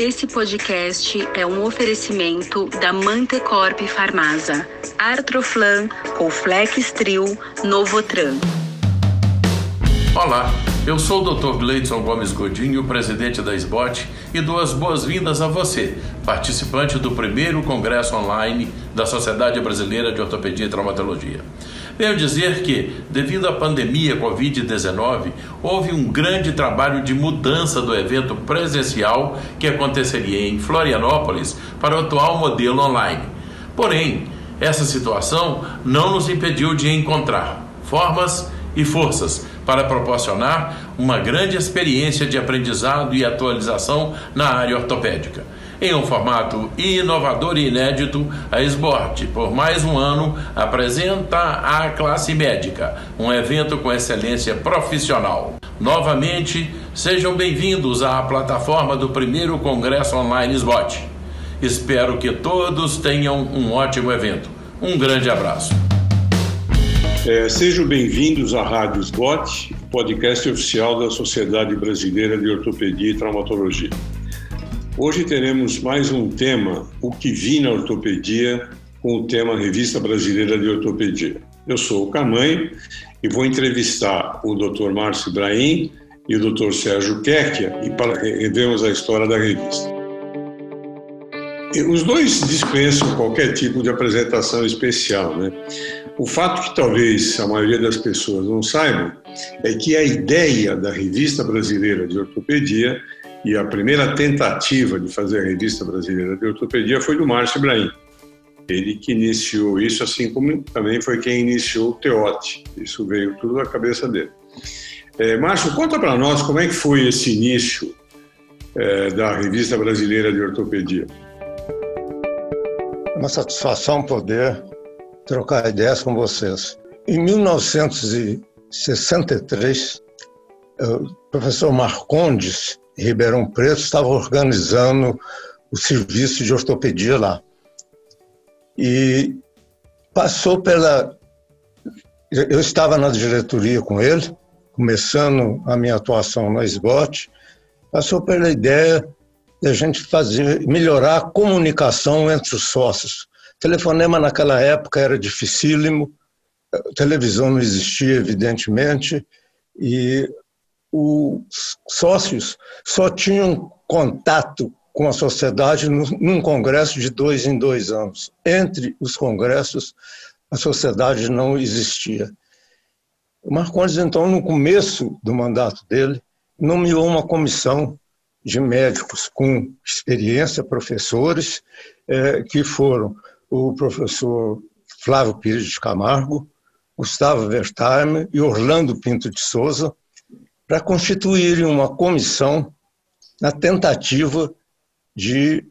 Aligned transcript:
Esse 0.00 0.26
podcast 0.26 1.28
é 1.34 1.44
um 1.44 1.62
oferecimento 1.62 2.70
da 2.80 2.90
Mantecorp 2.90 3.82
Farmasa, 3.82 4.66
Artroflan, 4.98 5.88
Colflex 6.16 6.90
Trio, 6.90 7.36
Novotran. 7.62 8.38
Olá, 10.14 10.50
eu 10.86 10.98
sou 10.98 11.22
o 11.22 11.34
Dr. 11.34 11.58
Gleidson 11.58 12.00
Gomes 12.00 12.32
Godinho, 12.32 12.82
presidente 12.84 13.42
da 13.42 13.54
SBOT, 13.54 14.08
e 14.32 14.40
dou 14.40 14.58
as 14.58 14.72
boas-vindas 14.72 15.42
a 15.42 15.48
você, 15.48 15.98
participante 16.24 16.98
do 16.98 17.10
primeiro 17.10 17.62
congresso 17.62 18.16
online 18.16 18.72
da 18.94 19.04
Sociedade 19.04 19.60
Brasileira 19.60 20.12
de 20.12 20.22
Ortopedia 20.22 20.64
e 20.64 20.70
Traumatologia. 20.70 21.44
Venho 22.00 22.16
dizer 22.16 22.62
que, 22.62 22.94
devido 23.10 23.46
à 23.46 23.52
pandemia 23.52 24.16
Covid-19, 24.16 25.32
houve 25.62 25.92
um 25.92 26.04
grande 26.04 26.52
trabalho 26.52 27.04
de 27.04 27.12
mudança 27.12 27.82
do 27.82 27.94
evento 27.94 28.34
presencial 28.34 29.38
que 29.58 29.66
aconteceria 29.66 30.48
em 30.48 30.58
Florianópolis 30.58 31.58
para 31.78 31.94
o 31.96 32.00
atual 32.00 32.38
modelo 32.38 32.80
online. 32.80 33.24
Porém, 33.76 34.28
essa 34.58 34.82
situação 34.82 35.62
não 35.84 36.12
nos 36.12 36.30
impediu 36.30 36.74
de 36.74 36.88
encontrar 36.88 37.66
formas 37.82 38.50
e 38.74 38.82
forças 38.82 39.46
para 39.66 39.84
proporcionar 39.84 40.94
uma 40.96 41.18
grande 41.18 41.54
experiência 41.54 42.24
de 42.24 42.38
aprendizado 42.38 43.14
e 43.14 43.26
atualização 43.26 44.14
na 44.34 44.48
área 44.48 44.78
ortopédica. 44.78 45.44
Em 45.82 45.94
um 45.94 46.02
formato 46.02 46.68
inovador 46.76 47.56
e 47.56 47.68
inédito, 47.68 48.26
a 48.52 48.60
SBORT, 48.60 49.28
por 49.32 49.50
mais 49.50 49.82
um 49.82 49.96
ano, 49.96 50.36
apresenta 50.54 51.38
a 51.38 51.88
classe 51.88 52.34
médica, 52.34 52.98
um 53.18 53.32
evento 53.32 53.78
com 53.78 53.90
excelência 53.90 54.54
profissional. 54.54 55.54
Novamente, 55.80 56.70
sejam 56.94 57.34
bem-vindos 57.34 58.02
à 58.02 58.20
plataforma 58.20 58.94
do 58.94 59.08
primeiro 59.08 59.58
Congresso 59.60 60.16
Online 60.16 60.54
SBOT. 60.54 61.02
Espero 61.62 62.18
que 62.18 62.30
todos 62.30 62.98
tenham 62.98 63.40
um 63.40 63.72
ótimo 63.72 64.12
evento. 64.12 64.50
Um 64.82 64.98
grande 64.98 65.30
abraço. 65.30 65.72
É, 67.26 67.48
sejam 67.48 67.86
bem-vindos 67.86 68.52
à 68.52 68.62
Rádio 68.62 69.00
SBOT, 69.00 69.74
podcast 69.90 70.46
oficial 70.46 70.98
da 70.98 71.10
Sociedade 71.10 71.74
Brasileira 71.74 72.36
de 72.36 72.50
Ortopedia 72.50 73.12
e 73.12 73.14
Traumatologia. 73.14 73.88
Hoje 74.98 75.24
teremos 75.24 75.78
mais 75.78 76.10
um 76.10 76.28
tema, 76.28 76.86
o 77.00 77.10
que 77.10 77.30
vi 77.30 77.60
na 77.60 77.70
ortopedia, 77.70 78.68
com 79.00 79.16
o 79.16 79.26
tema 79.26 79.56
Revista 79.56 80.00
Brasileira 80.00 80.58
de 80.58 80.68
Ortopedia. 80.68 81.40
Eu 81.66 81.78
sou 81.78 82.08
o 82.08 82.10
Camanho 82.10 82.70
e 83.22 83.28
vou 83.28 83.46
entrevistar 83.46 84.40
o 84.44 84.54
Dr. 84.54 84.90
Márcio 84.90 85.30
Ibrahim 85.30 85.92
e 86.28 86.36
o 86.36 86.52
Dr. 86.52 86.72
Sérgio 86.72 87.22
Kekia 87.22 87.80
e 87.84 88.48
vermos 88.48 88.82
a 88.82 88.90
história 88.90 89.26
da 89.26 89.38
revista. 89.38 89.88
Os 91.88 92.02
dois 92.02 92.46
dispensam 92.48 93.14
qualquer 93.14 93.54
tipo 93.54 93.82
de 93.82 93.88
apresentação 93.88 94.66
especial, 94.66 95.36
né? 95.36 95.52
O 96.18 96.26
fato 96.26 96.68
que 96.68 96.76
talvez 96.76 97.38
a 97.38 97.46
maioria 97.46 97.78
das 97.78 97.96
pessoas 97.96 98.44
não 98.44 98.60
saibam 98.60 99.12
é 99.62 99.72
que 99.74 99.96
a 99.96 100.02
ideia 100.02 100.76
da 100.76 100.90
Revista 100.90 101.44
Brasileira 101.44 102.06
de 102.08 102.18
Ortopedia 102.18 103.00
e 103.44 103.56
a 103.56 103.64
primeira 103.64 104.14
tentativa 104.14 105.00
de 105.00 105.12
fazer 105.12 105.40
a 105.40 105.44
Revista 105.44 105.84
Brasileira 105.84 106.36
de 106.36 106.46
Ortopedia 106.46 107.00
foi 107.00 107.16
do 107.16 107.26
Márcio 107.26 107.58
Ibrahim. 107.58 107.90
Ele 108.68 108.94
que 108.96 109.12
iniciou 109.12 109.80
isso, 109.80 110.04
assim 110.04 110.32
como 110.32 110.62
também 110.62 111.02
foi 111.02 111.18
quem 111.18 111.40
iniciou 111.40 111.90
o 111.90 111.94
Teote. 111.94 112.62
Isso 112.76 113.04
veio 113.06 113.36
tudo 113.38 113.54
da 113.54 113.66
cabeça 113.66 114.06
dele. 114.06 114.30
É, 115.18 115.36
Márcio, 115.36 115.74
conta 115.74 115.98
para 115.98 116.16
nós 116.16 116.40
como 116.42 116.60
é 116.60 116.68
que 116.68 116.74
foi 116.74 117.08
esse 117.08 117.34
início 117.34 117.92
é, 118.76 119.10
da 119.10 119.36
Revista 119.36 119.76
Brasileira 119.76 120.32
de 120.32 120.40
Ortopedia. 120.40 121.04
Uma 123.16 123.28
satisfação 123.28 124.02
poder 124.02 124.62
trocar 125.26 125.68
ideias 125.68 126.02
com 126.02 126.14
vocês. 126.14 126.78
Em 127.08 127.18
1963, 127.22 130.02
o 130.80 131.14
professor 131.30 131.72
Marcondes 131.72 132.78
Ribeirão 133.02 133.46
Preto 133.46 133.80
estava 133.80 134.06
organizando 134.06 135.18
o 135.70 135.76
serviço 135.76 136.44
de 136.44 136.52
ortopedia 136.52 137.18
lá. 137.18 137.42
E 138.76 139.36
passou 140.12 140.60
pela. 140.60 141.16
Eu 142.30 142.60
estava 142.60 142.96
na 142.96 143.08
diretoria 143.08 143.80
com 143.82 144.00
ele, 144.00 144.34
começando 144.72 145.62
a 145.66 145.76
minha 145.76 145.96
atuação 145.96 146.52
na 146.52 146.64
SBOT, 146.64 147.28
passou 147.90 148.22
pela 148.22 148.50
ideia 148.50 149.04
de 149.60 149.68
a 149.68 149.74
gente 149.74 150.02
fazer, 150.04 150.66
melhorar 150.66 151.16
a 151.16 151.20
comunicação 151.20 152.30
entre 152.30 152.54
os 152.54 152.68
sócios. 152.68 153.26
Telefonema 153.58 154.18
naquela 154.18 154.60
época 154.60 155.00
era 155.00 155.18
dificílimo, 155.18 156.10
televisão 156.94 157.50
não 157.50 157.58
existia, 157.58 158.14
evidentemente, 158.14 159.26
e 159.78 160.28
os 160.92 161.76
sócios 161.88 162.58
só 162.84 163.08
tinham 163.08 163.72
contato 163.86 164.72
com 164.92 165.08
a 165.08 165.12
sociedade 165.12 165.88
num 165.88 166.42
congresso 166.42 166.98
de 166.98 167.10
dois 167.10 167.46
em 167.46 167.58
dois 167.58 167.90
anos. 167.90 168.32
Entre 168.44 168.96
os 169.00 169.16
congressos, 169.16 169.94
a 170.50 170.56
sociedade 170.56 171.30
não 171.30 171.56
existia. 171.56 172.30
O 173.42 173.54
Marcondes, 173.54 173.96
então, 173.96 174.28
no 174.28 174.42
começo 174.42 175.18
do 175.22 175.32
mandato 175.32 175.86
dele, 175.88 176.20
nomeou 176.58 177.06
uma 177.06 177.26
comissão 177.26 177.98
de 178.44 178.60
médicos 178.60 179.30
com 179.32 179.72
experiência, 179.84 180.64
professores, 180.64 181.62
eh, 182.08 182.42
que 182.42 182.64
foram 182.64 183.14
o 183.48 183.74
professor 183.74 184.62
Flávio 185.02 185.34
Pires 185.38 185.66
de 185.66 185.80
Camargo, 185.80 186.48
Gustavo 186.96 187.46
Wertheimer 187.46 188.28
e 188.32 188.40
Orlando 188.40 189.00
Pinto 189.00 189.30
de 189.30 189.40
Souza, 189.40 189.94
para 190.70 190.80
constituírem 190.80 191.64
uma 191.64 191.96
comissão 191.96 192.72
na 193.40 193.50
tentativa 193.50 194.54
de 195.16 195.66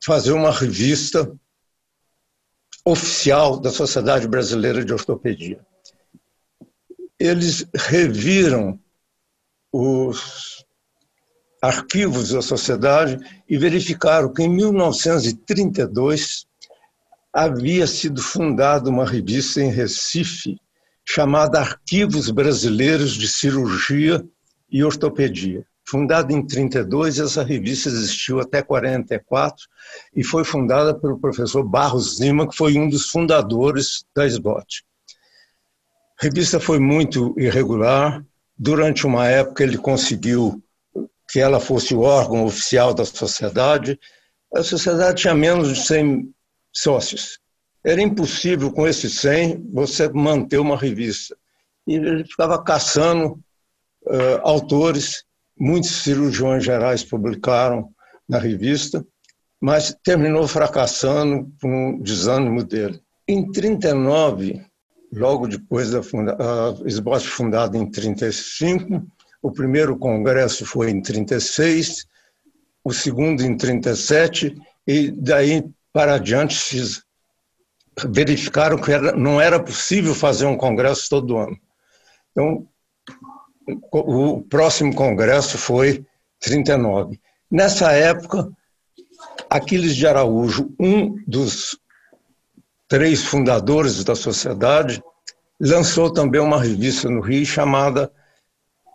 fazer 0.00 0.30
uma 0.30 0.52
revista 0.52 1.36
oficial 2.84 3.58
da 3.58 3.72
Sociedade 3.72 4.28
Brasileira 4.28 4.84
de 4.84 4.92
Ortopedia. 4.92 5.66
Eles 7.18 7.66
reviram 7.74 8.78
os 9.72 10.64
arquivos 11.60 12.28
da 12.28 12.42
sociedade 12.42 13.18
e 13.48 13.58
verificaram 13.58 14.32
que 14.32 14.44
em 14.44 14.48
1932 14.48 16.46
havia 17.32 17.88
sido 17.88 18.22
fundada 18.22 18.88
uma 18.88 19.04
revista 19.04 19.60
em 19.60 19.72
Recife 19.72 20.60
chamada 21.14 21.60
Arquivos 21.60 22.30
Brasileiros 22.30 23.12
de 23.12 23.28
Cirurgia 23.28 24.24
e 24.70 24.82
Ortopedia. 24.82 25.62
Fundada 25.86 26.32
em 26.32 26.46
32, 26.46 27.18
essa 27.18 27.42
revista 27.42 27.90
existiu 27.90 28.40
até 28.40 28.62
44 28.62 29.62
e 30.16 30.24
foi 30.24 30.42
fundada 30.42 30.98
pelo 30.98 31.20
professor 31.20 31.62
Barros 31.62 32.18
Lima, 32.18 32.48
que 32.48 32.56
foi 32.56 32.78
um 32.78 32.88
dos 32.88 33.10
fundadores 33.10 34.06
da 34.16 34.24
SBOT. 34.24 34.84
A 36.18 36.24
revista 36.24 36.58
foi 36.58 36.78
muito 36.78 37.34
irregular. 37.36 38.24
Durante 38.56 39.06
uma 39.06 39.28
época, 39.28 39.64
ele 39.64 39.76
conseguiu 39.76 40.62
que 41.28 41.40
ela 41.40 41.60
fosse 41.60 41.94
o 41.94 42.00
órgão 42.00 42.46
oficial 42.46 42.94
da 42.94 43.04
sociedade. 43.04 44.00
A 44.54 44.62
sociedade 44.62 45.20
tinha 45.20 45.34
menos 45.34 45.68
de 45.68 45.86
100 45.86 46.34
sócios. 46.72 47.41
Era 47.84 48.00
impossível, 48.00 48.72
com 48.72 48.86
esses 48.86 49.14
100, 49.20 49.70
você 49.72 50.08
manter 50.08 50.58
uma 50.58 50.76
revista. 50.76 51.36
E 51.86 51.94
ele 51.94 52.24
ficava 52.24 52.62
caçando 52.62 53.38
uh, 54.06 54.40
autores, 54.42 55.24
muitos 55.58 55.90
cirurgiões 56.02 56.64
gerais 56.64 57.02
publicaram 57.02 57.90
na 58.28 58.38
revista, 58.38 59.04
mas 59.60 59.96
terminou 60.02 60.46
fracassando 60.46 61.52
por 61.60 61.70
um 61.70 61.98
desânimo 62.00 62.62
dele. 62.62 63.00
Em 63.26 63.50
39, 63.50 64.64
logo 65.12 65.46
depois 65.46 65.90
da 65.90 66.02
funda 66.02 66.36
a 66.38 66.88
SBOT 66.88 67.26
fundada 67.26 67.76
em 67.76 67.88
35, 67.90 69.04
o 69.42 69.50
primeiro 69.50 69.96
congresso 69.98 70.64
foi 70.64 70.90
em 70.90 71.02
36, 71.02 72.06
o 72.84 72.92
segundo 72.92 73.42
em 73.42 73.56
37 73.56 74.56
e 74.86 75.10
daí 75.10 75.64
para 75.92 76.14
adiante 76.14 76.54
verificaram 78.06 78.78
que 78.78 78.92
era, 78.92 79.12
não 79.12 79.40
era 79.40 79.62
possível 79.62 80.14
fazer 80.14 80.46
um 80.46 80.56
congresso 80.56 81.08
todo 81.08 81.36
ano. 81.36 81.58
Então, 82.30 82.66
o 83.92 84.42
próximo 84.42 84.94
congresso 84.94 85.58
foi 85.58 86.04
39. 86.40 87.20
Nessa 87.50 87.92
época, 87.92 88.50
Aquiles 89.48 89.94
de 89.94 90.06
Araújo, 90.06 90.74
um 90.80 91.16
dos 91.26 91.78
três 92.88 93.22
fundadores 93.24 94.02
da 94.04 94.14
sociedade, 94.14 95.02
lançou 95.60 96.12
também 96.12 96.40
uma 96.40 96.60
revista 96.60 97.08
no 97.08 97.20
Rio 97.20 97.46
chamada 97.46 98.10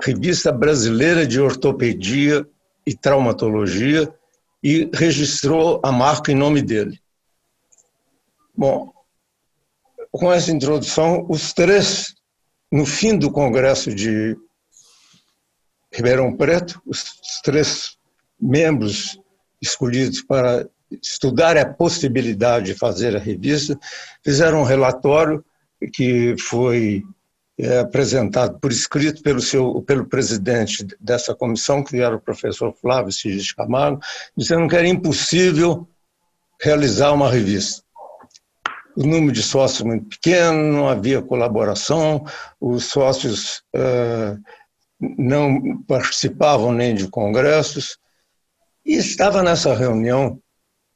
Revista 0.02 0.52
Brasileira 0.52 1.26
de 1.26 1.40
Ortopedia 1.40 2.46
e 2.86 2.96
Traumatologia, 2.96 4.12
e 4.64 4.90
registrou 4.94 5.80
a 5.84 5.92
marca 5.92 6.32
em 6.32 6.36
nome 6.36 6.62
dele. 6.62 7.00
Bom, 8.58 8.92
com 10.12 10.34
essa 10.34 10.52
introdução, 10.52 11.28
os 11.30 11.54
três, 11.54 12.16
no 12.72 12.88
fim 12.88 13.16
do 13.16 13.32
Congresso 13.32 13.94
de 13.94 14.36
Ribeirão 15.94 16.36
Preto, 16.36 16.82
os 16.84 17.04
três 17.44 17.98
membros 18.42 19.20
escolhidos 19.62 20.24
para 20.24 20.68
estudar 21.04 21.56
a 21.56 21.72
possibilidade 21.72 22.68
de 22.68 22.74
fazer 22.74 23.16
a 23.16 23.20
revista, 23.20 23.78
fizeram 24.24 24.62
um 24.62 24.66
relatório 24.66 25.46
que 25.94 26.36
foi 26.40 27.04
é, 27.60 27.80
apresentado 27.80 28.60
por 28.60 28.72
escrito 28.72 29.22
pelo, 29.22 29.40
seu, 29.40 29.84
pelo 29.84 30.08
presidente 30.08 30.84
dessa 31.00 31.36
comissão, 31.36 31.84
que 31.84 31.98
era 31.98 32.16
o 32.16 32.22
professor 32.22 32.74
Flávio 32.74 33.12
Cidis 33.12 33.52
Camargo, 33.52 34.00
dizendo 34.36 34.68
que 34.68 34.76
era 34.76 34.88
impossível 34.88 35.88
realizar 36.60 37.12
uma 37.12 37.30
revista. 37.30 37.86
O 38.98 39.06
número 39.06 39.32
de 39.32 39.44
sócios 39.44 39.84
muito 39.84 40.10
pequeno, 40.10 40.74
não 40.74 40.90
havia 40.90 41.22
colaboração, 41.22 42.26
os 42.60 42.86
sócios 42.86 43.62
uh, 43.76 44.42
não 45.00 45.84
participavam 45.84 46.72
nem 46.72 46.96
de 46.96 47.08
congressos, 47.08 48.00
e 48.84 48.94
estava 48.96 49.44
nessa 49.44 49.76
reunião 49.76 50.42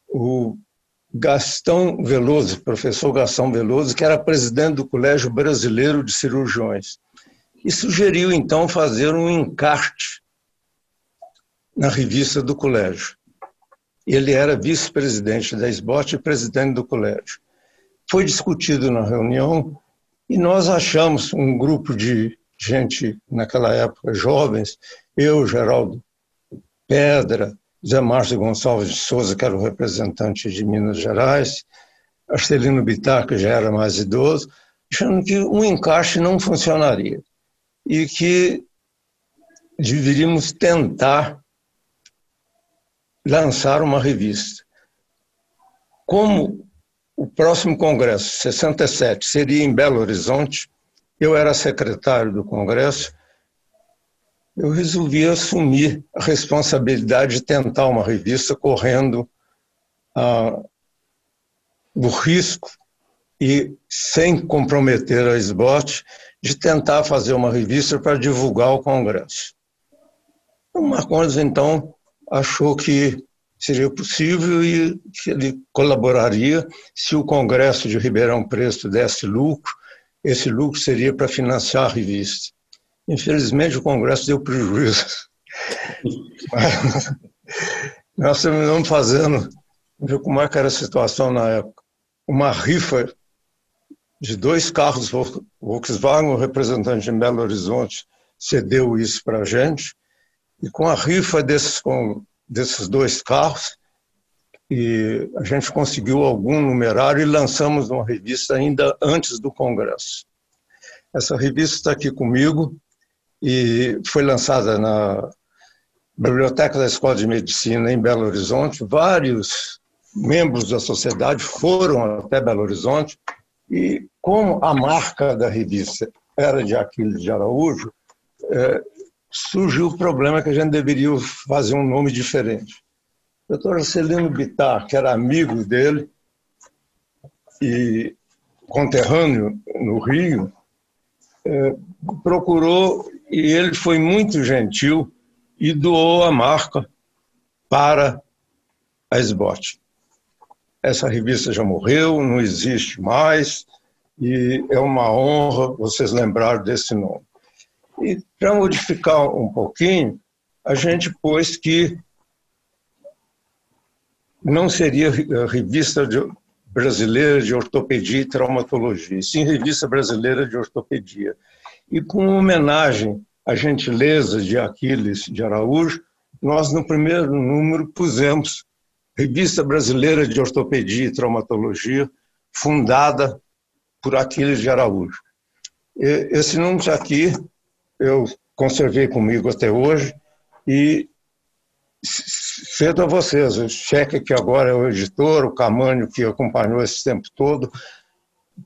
o 0.09 0.57
Gastão 1.13 2.03
Veloso, 2.03 2.63
professor 2.63 3.11
Gastão 3.11 3.51
Veloso, 3.51 3.95
que 3.95 4.03
era 4.03 4.17
presidente 4.17 4.77
do 4.77 4.87
Colégio 4.87 5.29
Brasileiro 5.29 6.03
de 6.03 6.11
Cirurgiões, 6.11 6.97
e 7.63 7.71
sugeriu 7.71 8.31
então 8.31 8.67
fazer 8.67 9.13
um 9.13 9.29
encarte 9.29 10.23
na 11.77 11.87
revista 11.87 12.41
do 12.41 12.55
colégio. 12.55 13.15
Ele 14.07 14.31
era 14.31 14.59
vice-presidente 14.59 15.55
da 15.55 15.69
SBOT 15.69 16.15
e 16.15 16.19
presidente 16.19 16.73
do 16.73 16.83
colégio. 16.83 17.39
Foi 18.11 18.25
discutido 18.25 18.91
na 18.91 19.05
reunião 19.05 19.81
e 20.29 20.37
nós 20.37 20.67
achamos 20.67 21.33
um 21.33 21.57
grupo 21.57 21.95
de 21.95 22.37
gente, 22.59 23.17
naquela 23.31 23.73
época, 23.73 24.13
jovens, 24.13 24.77
eu, 25.15 25.47
Geraldo 25.47 26.03
Pedra, 26.85 27.57
Zé 27.87 28.01
Márcio 28.01 28.37
Gonçalves 28.37 28.89
de 28.89 28.97
Souza, 28.97 29.33
que 29.33 29.45
era 29.45 29.55
o 29.55 29.63
representante 29.63 30.51
de 30.51 30.65
Minas 30.65 30.97
Gerais, 30.97 31.63
Arcelino 32.29 32.83
Bittar, 32.83 33.25
que 33.25 33.37
já 33.37 33.51
era 33.51 33.71
mais 33.71 33.97
idoso, 33.97 34.51
achando 34.91 35.23
que 35.23 35.39
um 35.39 35.63
encaixe 35.63 36.19
não 36.19 36.37
funcionaria 36.37 37.23
e 37.85 38.07
que 38.07 38.61
deveríamos 39.79 40.51
tentar 40.51 41.41
lançar 43.25 43.81
uma 43.81 44.01
revista. 44.01 44.65
Como 46.05 46.69
o 47.21 47.27
próximo 47.27 47.77
congresso, 47.77 48.41
67, 48.41 49.27
seria 49.27 49.63
em 49.63 49.71
Belo 49.71 49.99
Horizonte, 49.99 50.67
eu 51.19 51.37
era 51.37 51.53
secretário 51.53 52.33
do 52.33 52.43
congresso, 52.43 53.13
eu 54.57 54.71
resolvi 54.71 55.27
assumir 55.27 56.03
a 56.15 56.23
responsabilidade 56.23 57.35
de 57.35 57.43
tentar 57.43 57.85
uma 57.85 58.03
revista 58.03 58.55
correndo 58.55 59.29
ah, 60.17 60.59
o 61.93 62.07
risco 62.07 62.71
e 63.39 63.71
sem 63.87 64.43
comprometer 64.43 65.27
a 65.27 65.37
SBOT 65.37 66.03
de 66.41 66.57
tentar 66.57 67.03
fazer 67.03 67.33
uma 67.33 67.51
revista 67.51 67.99
para 67.99 68.17
divulgar 68.17 68.71
o 68.71 68.81
Congresso. 68.81 69.53
O 70.73 70.81
Marcondes, 70.81 71.37
então, 71.37 71.93
achou 72.31 72.75
que 72.75 73.23
seria 73.61 73.89
possível 73.89 74.63
e 74.63 74.99
que 75.13 75.29
ele 75.29 75.59
colaboraria 75.71 76.67
se 76.95 77.15
o 77.15 77.23
Congresso 77.23 77.87
de 77.87 77.99
Ribeirão 77.99 78.47
Preto 78.47 78.89
desse 78.89 79.27
lucro, 79.27 79.71
esse 80.23 80.49
lucro 80.49 80.79
seria 80.79 81.13
para 81.13 81.27
financiar 81.27 81.85
a 81.85 81.93
revista. 81.93 82.51
Infelizmente, 83.07 83.77
o 83.77 83.81
Congresso 83.81 84.25
deu 84.25 84.39
prejuízo. 84.39 85.05
nós 88.17 88.41
terminamos 88.41 88.87
fazendo, 88.87 89.47
ver 89.99 90.19
como 90.19 90.41
é 90.41 90.47
que 90.47 90.57
era 90.57 90.67
a 90.67 90.71
situação 90.71 91.31
na 91.31 91.47
época, 91.49 91.83
uma 92.27 92.51
rifa 92.51 93.13
de 94.19 94.35
dois 94.35 94.71
carros 94.71 95.11
Volkswagen, 95.59 96.29
o 96.29 96.37
representante 96.37 97.09
em 97.09 97.17
Belo 97.17 97.41
Horizonte 97.41 98.05
cedeu 98.39 98.97
isso 98.97 99.23
para 99.23 99.39
a 99.39 99.45
gente, 99.45 99.95
e 100.61 100.69
com 100.69 100.87
a 100.87 100.95
rifa 100.95 101.43
desses, 101.43 101.79
com, 101.79 102.23
desses 102.51 102.89
dois 102.89 103.21
carros, 103.21 103.77
e 104.69 105.29
a 105.37 105.43
gente 105.43 105.71
conseguiu 105.71 106.23
algum 106.23 106.61
numerário 106.61 107.21
e 107.21 107.25
lançamos 107.25 107.89
uma 107.89 108.05
revista 108.05 108.55
ainda 108.55 108.95
antes 109.01 109.39
do 109.39 109.51
Congresso. 109.51 110.25
Essa 111.15 111.37
revista 111.37 111.77
está 111.77 111.91
aqui 111.93 112.11
comigo, 112.11 112.75
e 113.41 113.99
foi 114.05 114.21
lançada 114.21 114.77
na 114.77 115.29
Biblioteca 116.15 116.77
da 116.77 116.85
Escola 116.85 117.15
de 117.15 117.25
Medicina 117.25 117.91
em 117.91 117.99
Belo 117.99 118.25
Horizonte. 118.25 118.83
Vários 118.83 119.79
membros 120.13 120.69
da 120.69 120.79
sociedade 120.79 121.41
foram 121.41 122.19
até 122.19 122.41
Belo 122.41 122.61
Horizonte 122.61 123.17
e, 123.69 124.05
como 124.21 124.63
a 124.63 124.73
marca 124.73 125.35
da 125.35 125.49
revista 125.49 126.11
era 126.37 126.63
de 126.63 126.75
Aquiles 126.75 127.21
de 127.21 127.31
Araújo, 127.31 127.91
é, 128.51 128.81
surgiu 129.31 129.87
o 129.87 129.97
problema 129.97 130.41
que 130.41 130.49
a 130.49 130.53
gente 130.53 130.71
deveria 130.71 131.09
fazer 131.47 131.75
um 131.75 131.87
nome 131.87 132.11
diferente. 132.11 132.83
O 133.47 133.53
doutor 133.53 133.83
Celino 133.83 134.29
Bittar, 134.29 134.85
que 134.87 134.95
era 134.95 135.13
amigo 135.13 135.63
dele 135.63 136.09
e 137.61 138.15
conterrâneo 138.67 139.59
no 139.75 139.99
Rio, 139.99 140.51
é, 141.45 141.75
procurou 142.23 143.09
e 143.29 143.51
ele 143.51 143.73
foi 143.73 143.97
muito 143.97 144.43
gentil 144.43 145.11
e 145.57 145.73
doou 145.73 146.23
a 146.23 146.31
marca 146.31 146.87
para 147.69 148.21
a 149.09 149.19
SBOT. 149.19 149.79
Essa 150.83 151.07
revista 151.07 151.53
já 151.53 151.63
morreu, 151.63 152.21
não 152.21 152.41
existe 152.41 152.99
mais, 152.99 153.65
e 154.19 154.65
é 154.69 154.79
uma 154.79 155.11
honra 155.11 155.71
vocês 155.73 156.11
lembrarem 156.11 156.63
desse 156.63 156.93
nome. 156.93 157.21
E 158.03 158.23
para 158.39 158.55
modificar 158.55 159.27
um 159.27 159.51
pouquinho, 159.51 160.19
a 160.65 160.75
gente 160.75 161.13
pôs 161.21 161.57
que 161.57 161.97
não 164.43 164.69
seria 164.69 165.09
a 165.09 165.51
revista 165.51 166.05
de, 166.05 166.17
brasileira 166.65 167.41
de 167.41 167.53
ortopedia 167.53 168.21
e 168.21 168.25
traumatologia, 168.25 169.21
sim 169.21 169.43
revista 169.43 169.87
brasileira 169.87 170.47
de 170.47 170.57
ortopedia 170.57 171.35
e 171.91 172.01
com 172.01 172.27
homenagem 172.27 173.23
à 173.45 173.53
gentileza 173.53 174.41
de 174.41 174.57
Aquiles 174.57 175.25
de 175.25 175.43
Araújo, 175.43 176.01
nós 176.41 176.73
no 176.73 176.85
primeiro 176.85 177.35
número 177.35 177.87
pusemos 177.87 178.65
Revista 179.17 179.63
Brasileira 179.63 180.25
de 180.25 180.39
Ortopedia 180.39 181.07
e 181.07 181.11
Traumatologia, 181.11 182.09
fundada 182.55 183.39
por 184.01 184.15
Aquiles 184.15 184.59
de 184.59 184.69
Araújo. 184.69 185.19
Esse 185.95 186.57
número 186.57 186.91
aqui 186.91 187.33
eu 188.01 188.25
conservei 188.55 189.07
comigo 189.07 189.49
até 189.49 189.71
hoje 189.71 190.13
e 190.67 191.07
cedo 192.03 193.03
a 193.03 193.05
vocês, 193.05 193.57
o 193.57 193.69
cheque 193.69 194.19
que 194.19 194.33
agora 194.33 194.71
é 194.71 194.73
o 194.73 194.89
editor, 194.89 195.45
o 195.45 195.53
Camânio 195.53 196.09
que 196.09 196.23
acompanhou 196.23 196.81
esse 196.81 197.03
tempo 197.03 197.27
todo, 197.35 197.71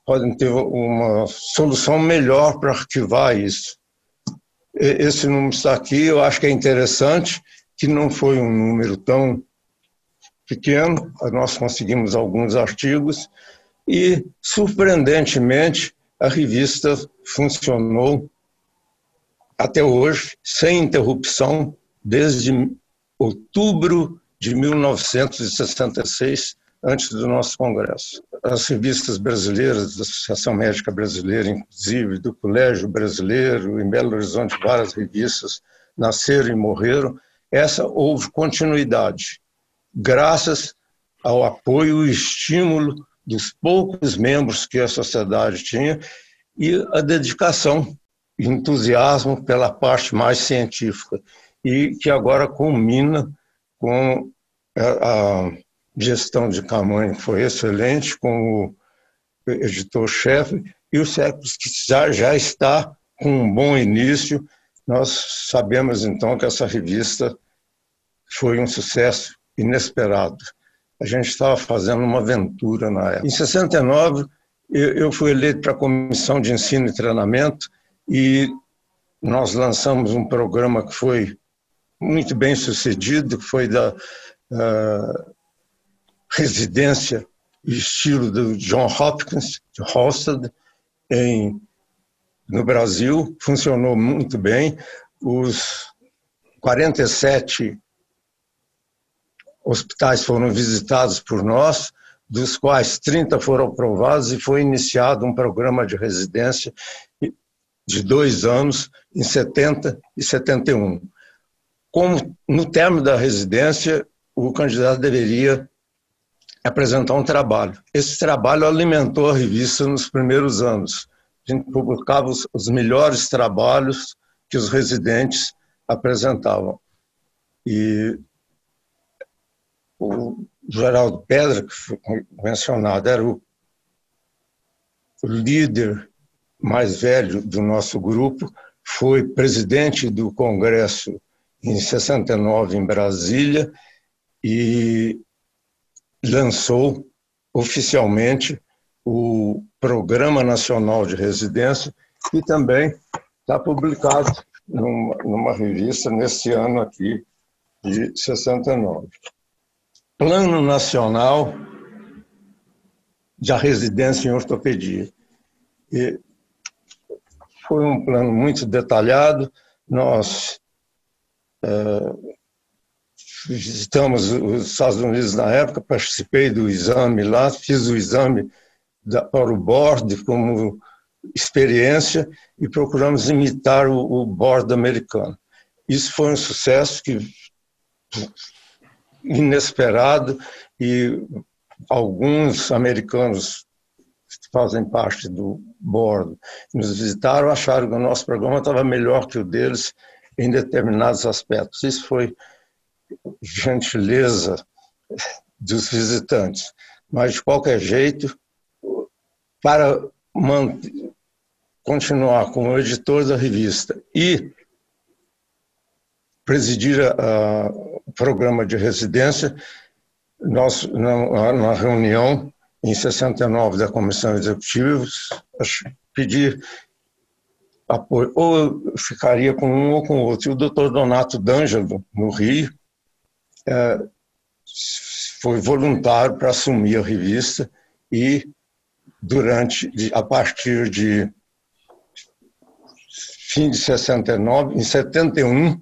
podem 0.05 0.35
ter 0.35 0.49
uma 0.49 1.27
solução 1.27 1.99
melhor 1.99 2.59
para 2.59 2.71
arquivar 2.71 3.37
isso. 3.37 3.77
Esse 4.73 5.27
número 5.27 5.53
está 5.53 5.73
aqui, 5.73 6.05
eu 6.05 6.23
acho 6.23 6.39
que 6.39 6.47
é 6.47 6.49
interessante, 6.49 7.41
que 7.77 7.87
não 7.87 8.09
foi 8.09 8.39
um 8.39 8.49
número 8.49 8.95
tão 8.95 9.43
pequeno, 10.47 11.11
nós 11.31 11.57
conseguimos 11.57 12.15
alguns 12.15 12.55
artigos 12.55 13.29
e, 13.87 14.25
surpreendentemente, 14.41 15.93
a 16.19 16.29
revista 16.29 16.95
funcionou 17.25 18.29
até 19.57 19.83
hoje, 19.83 20.35
sem 20.43 20.79
interrupção, 20.79 21.75
desde 22.03 22.51
outubro 23.17 24.21
de 24.39 24.53
1966, 24.53 26.57
antes 26.83 27.09
do 27.09 27.27
nosso 27.27 27.57
congresso. 27.57 28.21
As 28.43 28.67
revistas 28.67 29.17
brasileiras, 29.17 29.95
da 29.95 30.03
Associação 30.03 30.53
Médica 30.53 30.91
Brasileira, 30.91 31.49
inclusive, 31.49 32.19
do 32.19 32.33
Colégio 32.33 32.87
Brasileiro, 32.87 33.79
em 33.79 33.89
Belo 33.89 34.13
Horizonte, 34.13 34.57
várias 34.63 34.93
revistas 34.93 35.61
nasceram 35.97 36.49
e 36.49 36.55
morreram. 36.55 37.17
Essa 37.51 37.85
houve 37.85 38.29
continuidade, 38.31 39.39
graças 39.93 40.75
ao 41.23 41.43
apoio 41.43 42.05
e 42.05 42.11
estímulo 42.11 42.95
dos 43.25 43.51
poucos 43.51 44.15
membros 44.15 44.67
que 44.67 44.79
a 44.79 44.87
sociedade 44.87 45.63
tinha 45.63 45.99
e 46.55 46.75
a 46.93 47.01
dedicação 47.01 47.97
entusiasmo 48.37 49.43
pela 49.43 49.71
parte 49.71 50.13
mais 50.13 50.39
científica 50.39 51.21
e 51.63 51.95
que 52.01 52.09
agora 52.09 52.47
culmina 52.47 53.29
com 53.79 54.29
a 54.77 55.51
gestão 55.97 56.49
de 56.49 56.61
Camanho 56.61 57.15
foi 57.15 57.43
excelente, 57.43 58.17
como 58.17 58.75
editor-chefe, 59.47 60.63
e 60.91 60.99
o 60.99 61.05
Séculos 61.05 61.55
que 61.57 61.69
já, 61.87 62.11
já 62.11 62.35
está 62.35 62.95
com 63.17 63.43
um 63.43 63.53
bom 63.53 63.77
início. 63.77 64.45
Nós 64.87 65.45
sabemos, 65.49 66.03
então, 66.03 66.37
que 66.37 66.45
essa 66.45 66.67
revista 66.67 67.35
foi 68.37 68.59
um 68.59 68.67
sucesso 68.67 69.35
inesperado. 69.57 70.37
A 71.01 71.05
gente 71.05 71.29
estava 71.29 71.57
fazendo 71.57 72.03
uma 72.03 72.19
aventura 72.19 72.89
na 72.89 73.11
época. 73.11 73.27
Em 73.27 73.29
69, 73.29 74.25
eu 74.69 75.11
fui 75.11 75.31
eleito 75.31 75.61
para 75.61 75.71
a 75.71 75.75
Comissão 75.75 76.39
de 76.39 76.51
Ensino 76.51 76.87
e 76.87 76.93
Treinamento 76.93 77.69
e 78.07 78.49
nós 79.21 79.53
lançamos 79.53 80.11
um 80.11 80.27
programa 80.27 80.85
que 80.85 80.93
foi 80.93 81.37
muito 81.99 82.35
bem 82.35 82.55
sucedido, 82.55 83.37
que 83.37 83.43
foi 83.43 83.67
da 83.67 83.93
uh, 83.93 85.35
residência 86.29 87.25
estilo 87.63 88.29
do 88.29 88.55
John 88.57 88.87
Hopkins, 88.87 89.61
de 89.73 89.81
Halstead, 89.81 90.51
em, 91.09 91.59
no 92.47 92.63
Brasil, 92.63 93.35
funcionou 93.41 93.95
muito 93.95 94.37
bem. 94.37 94.77
Os 95.21 95.87
47 96.59 97.77
hospitais 99.63 100.23
foram 100.23 100.51
visitados 100.51 101.19
por 101.19 101.43
nós, 101.43 101.91
dos 102.29 102.57
quais 102.57 102.99
30 102.99 103.39
foram 103.39 103.67
aprovados 103.67 104.31
e 104.31 104.39
foi 104.39 104.61
iniciado 104.61 105.25
um 105.25 105.33
programa 105.33 105.85
de 105.85 105.95
residência 105.95 106.73
de 107.87 108.03
dois 108.03 108.45
anos, 108.45 108.89
em 109.13 109.23
70 109.23 109.99
e 110.17 110.23
71. 110.23 111.01
Como 111.91 112.37
no 112.47 112.69
término 112.69 113.03
da 113.03 113.15
residência, 113.15 114.05
o 114.35 114.51
candidato 114.51 114.99
deveria 114.99 115.69
apresentar 116.63 117.13
um 117.13 117.23
trabalho. 117.23 117.81
Esse 117.93 118.17
trabalho 118.17 118.67
alimentou 118.67 119.29
a 119.29 119.37
revista 119.37 119.87
nos 119.87 120.09
primeiros 120.09 120.61
anos. 120.61 121.07
A 121.47 121.51
gente 121.51 121.71
publicava 121.71 122.27
os, 122.27 122.47
os 122.51 122.67
melhores 122.67 123.29
trabalhos 123.29 124.15
que 124.49 124.57
os 124.57 124.69
residentes 124.69 125.53
apresentavam. 125.87 126.79
E 127.65 128.19
o 129.99 130.45
Geraldo 130.67 131.23
Pedra, 131.27 131.63
que 131.63 131.73
foi 131.73 131.99
mencionado, 132.31 133.09
era 133.09 133.23
o, 133.23 133.41
líder 135.23 136.09
mais 136.65 136.99
velho 136.99 137.43
do 137.43 137.61
nosso 137.61 137.99
grupo, 137.99 138.51
foi 138.83 139.23
presidente 139.23 140.09
do 140.09 140.33
Congresso 140.33 141.21
em 141.63 141.79
69 141.79 142.75
em 142.75 142.83
Brasília 142.83 143.71
e 144.43 145.19
lançou 146.23 147.07
oficialmente 147.53 148.59
o 149.05 149.63
Programa 149.79 150.43
Nacional 150.43 151.05
de 151.05 151.15
Residência 151.15 151.93
e 152.33 152.41
também 152.41 152.95
está 153.41 153.59
publicado 153.59 154.31
numa, 154.67 155.15
numa 155.23 155.53
revista 155.53 156.09
nesse 156.09 156.51
ano 156.51 156.81
aqui 156.81 157.23
de 157.83 158.11
69. 158.17 159.07
Plano 160.17 160.61
Nacional 160.61 161.53
de 163.37 163.53
Residência 163.53 164.29
em 164.29 164.31
Ortopedia. 164.31 165.07
E 165.91 166.19
foi 167.67 167.83
um 167.85 168.03
plano 168.03 168.31
muito 168.31 168.65
detalhado. 168.65 169.51
Nós 169.87 170.59
é, 171.63 171.69
visitamos 173.47 174.31
os 174.31 174.71
Estados 174.71 174.97
Unidos 174.97 175.35
na 175.35 175.51
época, 175.51 175.81
participei 175.81 176.49
do 176.49 176.69
exame 176.69 177.23
lá, 177.23 177.51
fiz 177.51 177.87
o 177.87 177.95
exame 177.95 178.49
da, 179.03 179.23
para 179.23 179.51
o 179.51 179.57
board 179.57 180.23
como 180.23 180.79
experiência 181.35 182.27
e 182.59 182.69
procuramos 182.69 183.29
imitar 183.29 183.87
o, 183.87 183.97
o 183.97 184.25
board 184.25 184.73
americano. 184.73 185.37
Isso 185.87 186.11
foi 186.13 186.33
um 186.33 186.37
sucesso 186.37 187.01
que 187.03 187.19
inesperado 189.23 190.37
e 190.79 191.19
alguns 191.89 192.71
americanos 192.71 193.65
que 194.27 194.49
fazem 194.51 194.85
parte 194.85 195.27
do 195.29 195.59
board 195.85 196.37
nos 196.73 196.99
visitaram 196.99 197.49
acharam 197.49 197.87
que 197.87 197.95
o 197.95 197.99
nosso 197.99 198.25
programa 198.25 198.57
estava 198.57 198.83
melhor 198.83 199.27
que 199.27 199.37
o 199.37 199.43
deles 199.43 199.93
em 200.37 200.49
determinados 200.49 201.25
aspectos. 201.25 201.83
Isso 201.83 202.07
foi 202.07 202.35
gentileza 203.41 204.65
dos 205.59 205.89
visitantes. 205.89 206.73
Mas, 207.09 207.33
de 207.35 207.43
qualquer 207.43 207.79
jeito, 207.79 208.37
para 209.61 210.01
manter, 210.33 210.91
continuar 211.83 212.51
como 212.51 212.77
editor 212.77 213.25
da 213.25 213.37
revista 213.37 214.01
e 214.13 214.51
presidir 216.43 216.99
o 218.05 218.11
programa 218.13 218.65
de 218.65 218.75
residência, 218.75 219.55
nós, 220.39 220.83
na, 220.87 221.73
reunião 221.73 222.51
em 222.85 222.93
69 222.93 223.79
da 223.79 223.91
Comissão 223.91 224.35
Executiva, 224.35 225.03
pedi 226.13 226.55
apoio, 227.87 228.31
ou 228.35 228.93
ficaria 228.95 229.55
com 229.55 229.67
um 229.67 229.93
ou 229.93 230.05
com 230.05 230.21
outro. 230.21 230.51
E 230.51 230.53
o 230.53 230.55
doutor 230.55 230.91
Donato 230.91 231.39
D'Angelo, 231.39 232.05
no 232.13 232.29
Rio, 232.29 232.71
é, 233.67 233.99
foi 235.41 235.59
voluntário 235.59 236.37
para 236.37 236.51
assumir 236.51 236.97
a 236.97 237.01
revista 237.01 237.69
e 238.11 238.47
durante 239.19 239.91
a 240.13 240.21
partir 240.21 240.87
de 240.87 241.27
fim 243.49 243.71
de 243.71 243.77
69, 243.79 244.75
em 244.75 244.83
71 244.83 245.81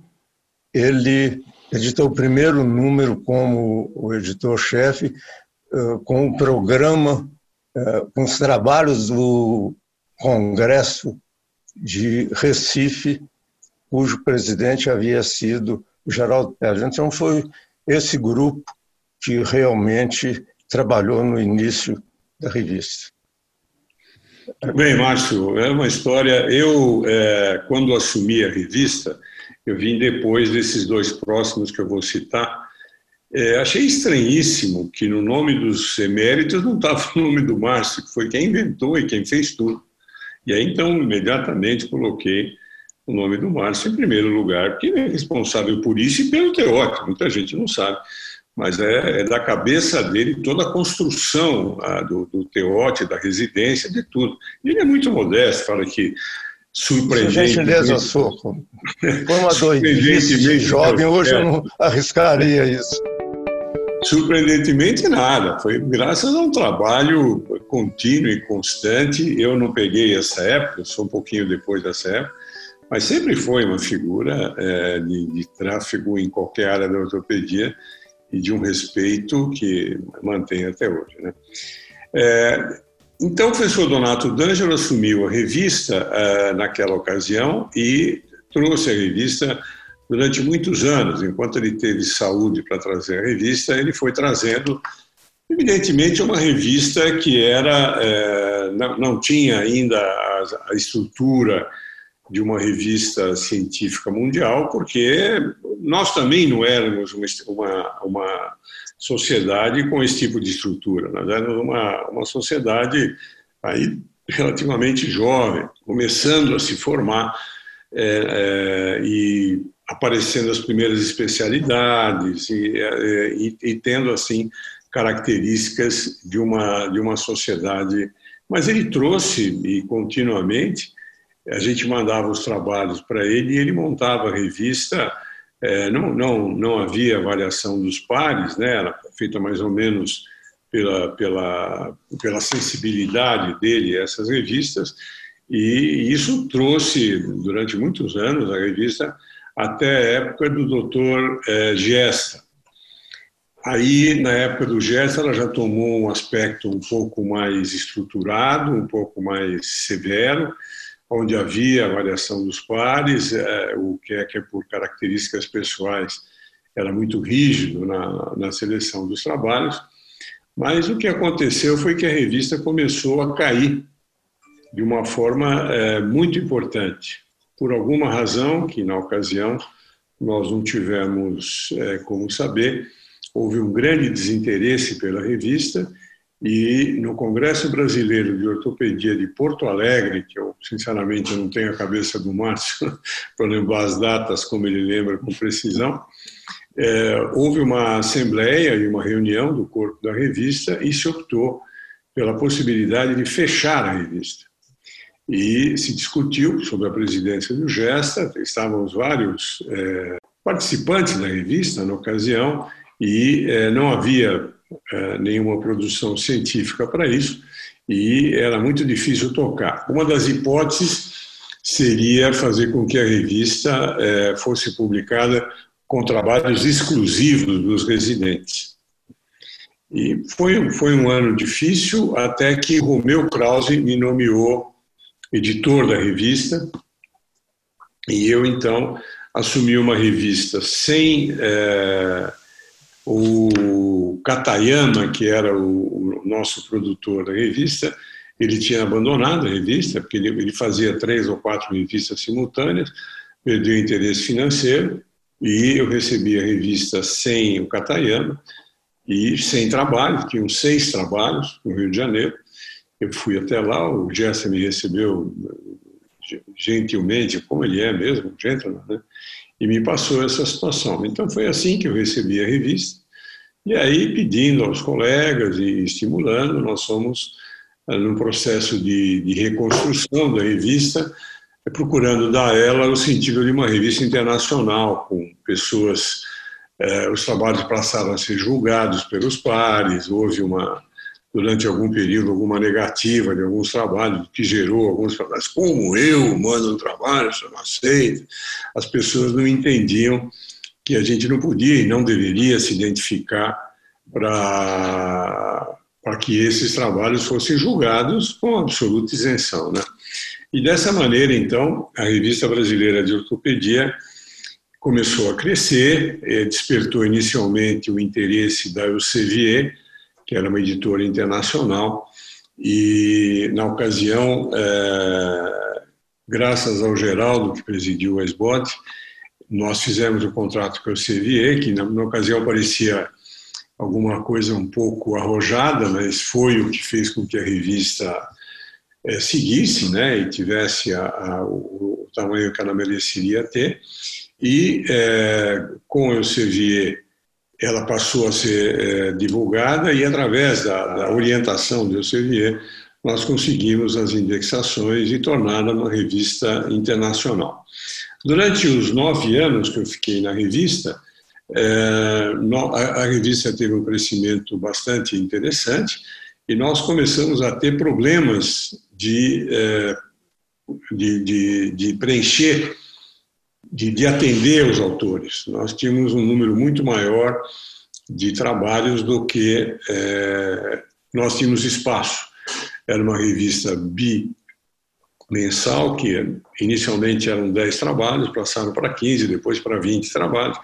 ele 0.74 1.44
editou 1.70 2.08
o 2.08 2.14
primeiro 2.14 2.64
número 2.64 3.22
como 3.24 3.92
o 3.94 4.14
editor-chefe 4.14 5.14
com 6.04 6.28
o 6.28 6.38
programa 6.38 7.30
é, 7.76 8.06
com 8.14 8.24
os 8.24 8.38
trabalhos 8.38 9.08
do 9.08 9.76
Congresso 10.20 11.20
de 11.76 12.30
Recife, 12.34 13.20
cujo 13.90 14.24
presidente 14.24 14.92
havia 14.92 15.24
sido 15.24 15.84
o 16.06 16.12
Geraldo 16.12 16.56
Pérez. 16.60 16.84
Então 16.84 17.10
foi 17.10 17.44
esse 17.88 18.18
grupo 18.18 18.64
que 19.22 19.42
realmente 19.44 20.46
trabalhou 20.70 21.24
no 21.24 21.40
início 21.40 22.02
da 22.40 22.50
revista. 22.50 23.12
Bem, 24.76 24.96
Márcio, 24.96 25.58
é 25.58 25.70
uma 25.72 25.88
história. 25.88 26.52
Eu, 26.52 27.04
é, 27.08 27.64
quando 27.68 27.96
assumi 27.96 28.44
a 28.44 28.52
revista, 28.52 29.20
eu 29.66 29.78
vim 29.78 29.98
depois 29.98 30.52
desses 30.52 30.86
dois 30.86 31.12
próximos 31.12 31.72
que 31.72 31.82
eu 31.82 31.88
vou 31.88 32.02
citar. 32.02 32.70
É, 33.36 33.58
achei 33.60 33.86
estranhíssimo 33.86 34.92
que 34.92 35.08
no 35.08 35.22
nome 35.22 35.60
dos 35.60 35.98
eméritos 35.98 36.64
não 36.64 36.76
estava 36.76 37.04
o 37.16 37.20
nome 37.20 37.42
do 37.42 37.58
Márcio, 37.58 38.04
que 38.04 38.14
foi 38.14 38.30
quem 38.30 38.46
inventou 38.46 38.98
e 38.98 39.08
quem 39.08 39.26
fez 39.26 39.56
tudo. 39.56 39.82
E 40.46 40.54
aí, 40.54 40.64
então, 40.64 40.96
imediatamente 41.02 41.88
coloquei 41.88 42.54
o 43.08 43.14
nome 43.14 43.38
do 43.38 43.50
Márcio 43.50 43.92
em 43.92 43.96
primeiro 43.96 44.28
lugar, 44.28 44.72
porque 44.72 44.88
ele 44.88 45.00
é 45.00 45.08
responsável 45.08 45.82
por 45.82 46.00
isso 46.00 46.22
e 46.22 46.30
pelo 46.30 46.54
teórico, 46.54 47.06
muita 47.08 47.30
gente 47.30 47.56
não 47.56 47.68
sabe, 47.68 47.98
mas 48.56 48.80
é, 48.80 49.22
é 49.22 49.24
da 49.24 49.40
cabeça 49.40 50.04
dele 50.04 50.36
toda 50.36 50.64
a 50.64 50.72
construção 50.72 51.80
a, 51.82 52.02
do, 52.02 52.28
do 52.32 52.46
teótico, 52.46 53.10
da 53.10 53.18
residência, 53.18 53.92
de 53.92 54.04
tudo. 54.04 54.38
E 54.64 54.70
ele 54.70 54.80
é 54.80 54.86
muito 54.86 55.12
modesto, 55.12 55.66
fala 55.66 55.84
que 55.86 56.14
surpreendente. 56.72 57.48
Gentileza 57.48 57.98
sua. 57.98 58.32
Foi 58.38 59.40
uma 59.40 59.54
doidice 59.54 60.60
jovem, 60.60 61.06
hoje 61.06 61.34
eu 61.34 61.44
não 61.44 61.64
arriscaria 61.80 62.64
isso. 62.66 63.02
Surpreendentemente 64.06 65.08
nada, 65.08 65.60
foi 65.60 65.80
graças 65.80 66.34
a 66.34 66.40
um 66.40 66.52
trabalho 66.52 67.40
contínuo 67.68 68.30
e 68.30 68.42
constante. 68.42 69.40
Eu 69.40 69.58
não 69.58 69.74
peguei 69.74 70.16
essa 70.16 70.44
época, 70.44 70.86
sou 70.86 71.06
um 71.06 71.08
pouquinho 71.08 71.48
depois 71.48 71.82
dessa 71.82 72.10
época, 72.10 72.36
mas 72.90 73.04
sempre 73.04 73.36
foi 73.36 73.66
uma 73.66 73.80
figura 73.80 74.54
é, 74.58 75.00
de, 75.00 75.26
de, 75.28 75.48
tráfego 75.58 76.18
em 76.20 76.30
qualquer 76.30 76.70
área 76.70 76.90
da 76.90 77.00
ortopedia 77.00 77.76
e 78.32 78.40
de 78.40 78.52
um 78.52 78.60
respeito 78.60 79.50
que 79.52 80.00
mantém 80.22 80.66
até 80.66 80.90
hoje. 80.90 81.16
Né? 81.20 81.34
É, 82.14 82.82
então, 83.22 83.50
o 83.50 83.52
professor 83.52 83.88
Donato 83.88 84.32
D'Angelo 84.36 84.74
assumiu 84.74 85.28
a 85.28 85.32
revista 85.32 85.96
é, 86.12 86.54
naquela 86.54 86.94
ocasião 86.94 87.70
e 87.76 88.22
trouxe 88.52 88.90
a 88.90 88.94
revista 88.94 89.60
durante 90.14 90.42
muitos 90.42 90.84
anos. 90.84 91.24
Enquanto 91.24 91.58
ele 91.58 91.72
teve 91.72 92.04
saúde 92.04 92.62
para 92.62 92.78
trazer 92.78 93.18
a 93.18 93.24
revista, 93.24 93.76
ele 93.76 93.92
foi 93.92 94.14
trazendo, 94.14 94.80
evidentemente, 95.50 96.22
uma 96.22 96.38
revista 96.38 97.18
que 97.18 97.44
era 97.44 97.98
é, 98.00 98.72
não, 98.74 98.98
não 99.00 99.20
tinha 99.20 99.60
ainda 99.60 99.98
a, 99.98 100.70
a 100.70 100.76
estrutura 100.76 101.68
de 102.30 102.40
uma 102.42 102.60
revista 102.60 103.36
científica 103.36 104.12
mundial, 104.12 104.70
porque 104.70 105.40
nós 105.80 106.14
também 106.14 106.48
não 106.48 106.64
éramos 106.64 107.12
uma, 107.48 108.00
uma 108.04 108.54
sociedade 108.98 109.90
com 109.90 110.04
esse 110.04 110.20
tipo 110.20 110.40
de 110.40 110.52
estrutura. 110.52 111.10
Nós 111.10 111.28
éramos 111.28 111.60
uma, 111.60 112.08
uma 112.10 112.26
sociedade 112.26 113.16
aí 113.64 113.98
relativamente 114.30 115.10
jovem, 115.10 115.68
começando 115.86 116.56
a 116.56 116.60
se 116.60 116.78
formar 116.78 117.36
é, 117.92 119.00
é, 119.00 119.02
e 119.04 119.73
aparecendo 119.88 120.52
as 120.52 120.60
primeiras 120.60 121.00
especialidades 121.02 122.50
e, 122.50 122.78
é, 122.78 123.34
e, 123.34 123.58
e, 123.62 123.76
tendo 123.76 124.12
assim 124.12 124.50
características 124.92 126.22
de 126.24 126.40
uma 126.40 126.88
de 126.88 127.00
uma 127.00 127.18
sociedade. 127.18 128.12
Mas 128.50 128.68
ele 128.68 128.90
trouxe 128.90 129.60
e 129.66 129.82
continuamente 129.84 130.94
a 131.50 131.60
gente 131.60 131.88
mandava 131.88 132.30
os 132.30 132.46
trabalhos 132.46 133.02
para 133.02 133.26
ele 133.26 133.54
e 133.54 133.58
ele 133.58 133.72
montava 133.72 134.30
a 134.30 134.36
revista. 134.36 135.12
É, 135.62 135.90
não, 135.90 136.14
não, 136.14 136.50
não 136.50 136.80
havia 136.80 137.18
avaliação 137.18 137.82
dos 137.82 137.98
pares, 137.98 138.58
né? 138.58 138.70
era 138.80 139.00
feita 139.18 139.40
mais 139.40 139.62
ou 139.62 139.70
menos 139.70 140.26
pela, 140.74 141.16
pela, 141.16 141.98
pela 142.20 142.42
sensibilidade 142.42 143.60
dele 143.62 143.96
essas 143.96 144.28
revistas, 144.28 144.96
e 145.48 146.12
isso 146.12 146.48
trouxe, 146.48 147.20
durante 147.44 147.78
muitos 147.78 148.16
anos, 148.16 148.52
a 148.52 148.58
revista 148.58 149.16
até 149.56 149.98
a 149.98 150.22
época 150.24 150.50
do 150.50 150.68
doutor 150.68 151.42
é, 151.48 151.76
Gesta. 151.76 152.44
Aí, 153.66 154.20
na 154.22 154.32
época 154.32 154.66
do 154.66 154.82
Gesta, 154.82 155.22
ela 155.22 155.34
já 155.34 155.48
tomou 155.48 156.02
um 156.02 156.10
aspecto 156.10 156.70
um 156.70 156.80
pouco 156.80 157.24
mais 157.24 157.74
estruturado, 157.74 158.72
um 158.72 158.88
pouco 158.88 159.22
mais 159.22 159.86
severo, 159.86 160.54
onde 161.10 161.36
havia 161.36 161.86
avaliação 161.86 162.46
dos 162.46 162.60
pares, 162.60 163.32
é, 163.32 163.76
o 163.78 163.98
que 164.04 164.14
é 164.14 164.26
que 164.26 164.38
é 164.38 164.42
por 164.42 164.68
características 164.68 165.46
pessoais 165.46 166.22
era 166.76 166.92
muito 166.92 167.22
rígido 167.22 167.86
na, 167.86 168.36
na 168.36 168.52
seleção 168.52 169.08
dos 169.08 169.24
trabalhos, 169.24 169.80
mas 170.58 170.90
o 170.90 170.98
que 170.98 171.08
aconteceu 171.08 171.78
foi 171.78 171.96
que 171.96 172.06
a 172.06 172.10
revista 172.10 172.58
começou 172.58 173.22
a 173.22 173.36
cair 173.36 173.86
de 174.74 174.82
uma 174.82 175.06
forma 175.06 175.72
é, 175.74 176.00
muito 176.00 176.38
importante. 176.40 177.24
Por 177.58 177.72
alguma 177.72 178.12
razão, 178.12 178.68
que 178.68 178.84
na 178.84 178.98
ocasião 178.98 179.58
nós 180.20 180.50
não 180.50 180.64
tivemos 180.64 181.70
é, 181.78 181.98
como 182.00 182.30
saber, 182.30 182.90
houve 183.34 183.60
um 183.60 183.72
grande 183.72 184.10
desinteresse 184.10 184.98
pela 184.98 185.22
revista 185.22 185.92
e 186.42 186.98
no 187.00 187.16
Congresso 187.16 187.72
Brasileiro 187.72 188.38
de 188.38 188.48
Ortopedia 188.48 189.16
de 189.16 189.28
Porto 189.28 189.66
Alegre, 189.66 190.26
que 190.28 190.38
eu 190.38 190.54
sinceramente 190.62 191.34
não 191.34 191.50
tenho 191.50 191.72
a 191.72 191.78
cabeça 191.78 192.20
do 192.20 192.34
Márcio 192.34 193.00
para 193.38 193.48
lembrar 193.48 193.86
as 193.86 193.98
datas 194.00 194.44
como 194.44 194.68
ele 194.68 194.84
lembra 194.84 195.18
com 195.18 195.34
precisão, 195.34 196.04
é, 196.76 197.22
houve 197.34 197.62
uma 197.62 197.98
assembleia 197.98 198.76
e 198.76 198.88
uma 198.88 199.04
reunião 199.04 199.56
do 199.56 199.66
corpo 199.66 200.02
da 200.04 200.12
revista 200.12 200.84
e 200.84 200.92
se 200.92 201.08
optou 201.08 201.62
pela 202.14 202.38
possibilidade 202.38 203.16
de 203.16 203.26
fechar 203.26 203.86
a 203.86 203.92
revista. 203.94 204.46
E 205.28 205.78
se 205.78 205.96
discutiu 205.96 206.64
sobre 206.66 206.88
a 206.88 206.92
presidência 206.92 207.56
do 207.56 207.68
Gesta, 207.68 208.32
estavam 208.38 208.84
os 208.84 208.94
vários 208.94 209.64
é, 209.70 210.18
participantes 210.44 211.18
da 211.18 211.28
revista 211.28 211.86
na 211.86 211.94
ocasião, 211.94 212.68
e 213.00 213.46
é, 213.50 213.72
não 213.72 213.92
havia 213.92 214.50
é, 214.92 215.18
nenhuma 215.20 215.60
produção 215.60 216.18
científica 216.18 216.86
para 216.88 217.08
isso, 217.08 217.42
e 217.88 218.34
era 218.36 218.60
muito 218.60 218.84
difícil 218.84 219.34
tocar. 219.34 219.86
Uma 219.90 220.06
das 220.06 220.28
hipóteses 220.28 221.14
seria 221.64 222.34
fazer 222.34 222.72
com 222.72 222.86
que 222.86 223.00
a 223.00 223.06
revista 223.06 223.98
é, 224.00 224.36
fosse 224.36 224.76
publicada 224.76 225.50
com 225.88 226.04
trabalhos 226.04 226.66
exclusivos 226.66 227.62
dos 227.62 227.88
residentes. 227.88 228.74
E 229.92 230.24
foi, 230.36 230.70
foi 230.72 230.96
um 230.96 231.10
ano 231.10 231.36
difícil 231.36 232.18
até 232.18 232.56
que 232.56 232.80
Romeu 232.80 233.30
Krause 233.30 233.78
me 233.78 233.96
nomeou 233.96 234.73
editor 235.34 235.88
da 235.88 235.98
revista 235.98 236.70
e 238.08 238.30
eu 238.30 238.46
então 238.46 238.98
assumi 239.34 239.78
uma 239.78 239.96
revista 239.96 240.62
sem 240.62 241.36
é, 241.40 242.32
o 243.06 244.22
Katayama, 244.24 245.12
que 245.12 245.28
era 245.28 245.58
o, 245.58 246.22
o, 246.22 246.28
nosso 246.28 246.68
produtor 246.70 247.26
da 247.26 247.34
revista, 247.34 247.96
ele 248.40 248.60
tinha 248.60 248.84
abandonado 248.84 249.48
a 249.48 249.50
revista, 249.50 250.00
porque 250.00 250.18
ele, 250.18 250.30
ele 250.30 250.54
fazia 250.54 250.98
três 250.98 251.28
ou 251.28 251.38
quatro 251.38 251.74
revistas 251.76 252.22
simultâneas, 252.22 252.92
perdeu 253.44 253.78
interesse 253.78 254.24
financeiro, 254.24 255.04
e 255.42 255.78
eu 255.78 255.90
recebi 255.90 256.40
a 256.40 256.44
revista 256.44 257.04
sem 257.04 257.60
o 257.60 257.68
Katayama 257.68 258.42
e 259.06 259.38
sem 259.38 259.68
trabalho, 259.68 260.26
tinham 260.28 260.48
seis 260.48 260.92
trabalhos 260.92 261.60
no 261.66 261.76
Rio 261.76 261.92
de 261.92 261.98
Janeiro. 261.98 262.34
Eu 263.00 263.12
fui 263.14 263.38
até 263.38 263.60
lá, 263.60 263.90
o 263.90 264.14
Jesse 264.14 264.50
me 264.50 264.64
recebeu 264.64 265.34
gentilmente, 266.56 267.42
como 267.42 267.66
ele 267.66 267.82
é 267.82 267.92
mesmo, 267.92 268.34
gentleman, 268.40 268.82
né? 268.88 269.02
e 269.60 269.68
me 269.68 269.82
passou 269.84 270.24
essa 270.24 270.46
situação. 270.46 271.06
Então 271.06 271.30
foi 271.30 271.48
assim 271.48 271.78
que 271.78 271.88
eu 271.88 271.94
recebi 271.94 272.44
a 272.44 272.48
revista. 272.48 273.02
E 273.66 273.74
aí, 273.76 274.14
pedindo 274.14 274.64
aos 274.64 274.82
colegas 274.82 275.58
e 275.58 275.84
estimulando, 275.84 276.60
nós 276.60 276.84
fomos 276.84 277.34
eh, 277.90 277.98
num 277.98 278.16
processo 278.16 278.78
de, 278.78 279.22
de 279.22 279.34
reconstrução 279.42 280.34
da 280.34 280.44
revista, 280.44 281.14
procurando 281.72 282.30
dar 282.30 282.52
a 282.52 282.58
ela 282.58 282.90
o 282.90 282.96
sentido 282.96 283.46
de 283.46 283.52
uma 283.52 283.70
revista 283.70 284.04
internacional, 284.04 285.06
com 285.08 285.34
pessoas. 285.46 286.24
Eh, 286.78 287.10
os 287.10 287.26
trabalhos 287.26 287.64
passaram 287.64 288.12
a 288.12 288.18
ser 288.18 288.38
julgados 288.38 289.06
pelos 289.06 289.38
pares, 289.38 290.10
houve 290.10 290.42
uma, 290.42 290.84
durante 291.34 291.66
algum 291.66 291.90
período, 291.90 292.30
alguma 292.30 292.60
negativa 292.60 293.36
de 293.36 293.42
alguns 293.42 293.72
trabalhos, 293.72 294.30
que 294.32 294.44
gerou 294.44 294.88
alguns 294.88 295.18
trabalhos. 295.18 295.48
Como 295.48 295.98
eu 295.98 296.38
mando 296.38 296.76
um 296.76 296.78
trabalho, 296.78 297.34
você 297.34 297.46
não 297.50 297.58
aceita? 297.58 298.24
As 298.76 298.86
pessoas 298.86 299.34
não 299.34 299.48
entendiam 299.48 300.30
que 300.86 300.96
a 300.96 301.04
gente 301.04 301.28
não 301.28 301.40
podia 301.40 301.82
e 301.82 301.88
não 301.88 302.04
deveria 302.04 302.60
se 302.60 302.76
identificar 302.76 303.58
para 304.12 305.78
que 306.22 306.38
esses 306.38 306.76
trabalhos 306.76 307.26
fossem 307.26 307.58
julgados 307.58 308.34
com 308.34 308.60
absoluta 308.60 309.16
isenção, 309.16 309.72
né? 309.72 309.82
E 310.54 310.62
dessa 310.62 310.92
maneira, 310.92 311.34
então, 311.34 311.90
a 311.98 312.04
Revista 312.04 312.48
Brasileira 312.48 313.04
de 313.04 313.12
Ortopedia 313.14 313.92
começou 314.80 315.32
a 315.32 315.36
crescer, 315.36 316.20
eh, 316.22 316.46
despertou 316.46 317.04
inicialmente 317.04 317.90
o 317.90 318.00
interesse 318.00 318.72
da 318.72 318.86
Elsevier, 318.86 319.74
que 320.34 320.38
era 320.38 320.50
uma 320.50 320.60
editora 320.60 321.04
internacional, 321.04 322.08
e 322.58 323.52
na 323.54 323.68
ocasião, 323.68 324.50
é, 324.52 325.84
graças 326.28 326.82
ao 326.82 326.96
Geraldo, 326.96 327.54
que 327.54 327.62
presidiu 327.62 328.20
a 328.20 328.24
SBOT, 328.24 328.68
nós 329.48 329.84
fizemos 329.84 330.24
o 330.24 330.32
contrato 330.32 330.82
com 330.82 330.90
a 330.90 330.94
Elsevier, 330.94 331.60
que 331.62 331.72
na, 331.72 331.88
na 331.88 332.04
ocasião 332.04 332.44
parecia 332.44 333.08
alguma 333.78 334.24
coisa 334.24 334.56
um 334.56 334.68
pouco 334.68 335.16
arrojada, 335.16 335.88
mas 335.88 336.24
foi 336.24 336.60
o 336.62 336.72
que 336.72 336.84
fez 336.84 337.12
com 337.12 337.28
que 337.28 337.38
a 337.38 337.44
revista 337.44 338.12
é, 339.06 339.20
seguisse 339.20 339.92
né, 339.92 340.18
e 340.18 340.30
tivesse 340.32 340.96
a, 340.96 341.06
a, 341.06 341.46
o, 341.46 342.08
o, 342.08 342.08
tamanho 342.16 342.52
que 342.52 342.60
ela 342.60 342.74
mereceria 342.74 343.44
ter. 343.44 343.80
E 344.42 344.84
é, 344.90 345.68
com 345.88 346.10
o 346.10 346.14
Elsevier, 346.16 347.03
ela 347.64 347.86
passou 347.86 348.28
a 348.28 348.32
ser 348.32 348.80
é, 348.80 349.12
divulgada 349.14 349.94
e, 349.94 350.04
através 350.04 350.64
da, 350.64 350.96
da 350.96 351.14
orientação 351.14 351.88
do 351.88 351.98
Elsevier, 351.98 352.62
nós 353.04 353.26
conseguimos 353.26 353.98
as 353.98 354.12
indexações 354.14 355.12
e 355.12 355.20
torná-la 355.20 355.74
uma 355.74 355.90
revista 355.90 356.68
internacional. 356.70 357.66
Durante 358.24 358.68
os 358.68 358.92
nove 358.92 359.38
anos 359.38 359.70
que 359.70 359.80
eu 359.80 359.86
fiquei 359.86 360.22
na 360.22 360.32
revista, 360.32 361.00
é, 361.56 362.32
a, 362.74 363.02
a 363.02 363.06
revista 363.06 363.56
teve 363.56 363.74
um 363.74 363.84
crescimento 363.84 364.58
bastante 364.58 365.16
interessante 365.16 366.02
e 366.48 366.56
nós 366.56 366.82
começamos 366.82 367.42
a 367.42 367.56
ter 367.56 367.78
problemas 367.78 368.72
de, 368.92 369.48
é, 369.50 369.98
de, 370.92 371.24
de, 371.24 371.72
de 371.72 371.94
preencher, 371.94 372.76
de, 373.74 373.90
de 373.90 374.06
atender 374.06 374.70
os 374.70 374.80
autores. 374.80 375.46
Nós 375.48 375.74
tínhamos 375.74 376.14
um 376.14 376.24
número 376.24 376.56
muito 376.56 376.86
maior 376.86 377.42
de 378.08 378.32
trabalhos 378.34 379.02
do 379.02 379.26
que 379.26 379.76
é, 379.90 380.84
nós 381.12 381.40
tínhamos 381.40 381.64
espaço. 381.64 382.28
Era 382.88 383.02
uma 383.02 383.18
revista 383.18 383.76
bimensal, 385.28 385.96
que 385.96 386.38
inicialmente 386.62 387.32
eram 387.32 387.52
10 387.52 387.80
trabalhos, 387.80 388.30
passaram 388.30 388.72
para 388.74 388.94
15, 388.94 389.28
depois 389.28 389.60
para 389.60 389.80
20 389.80 390.14
trabalhos, 390.14 390.60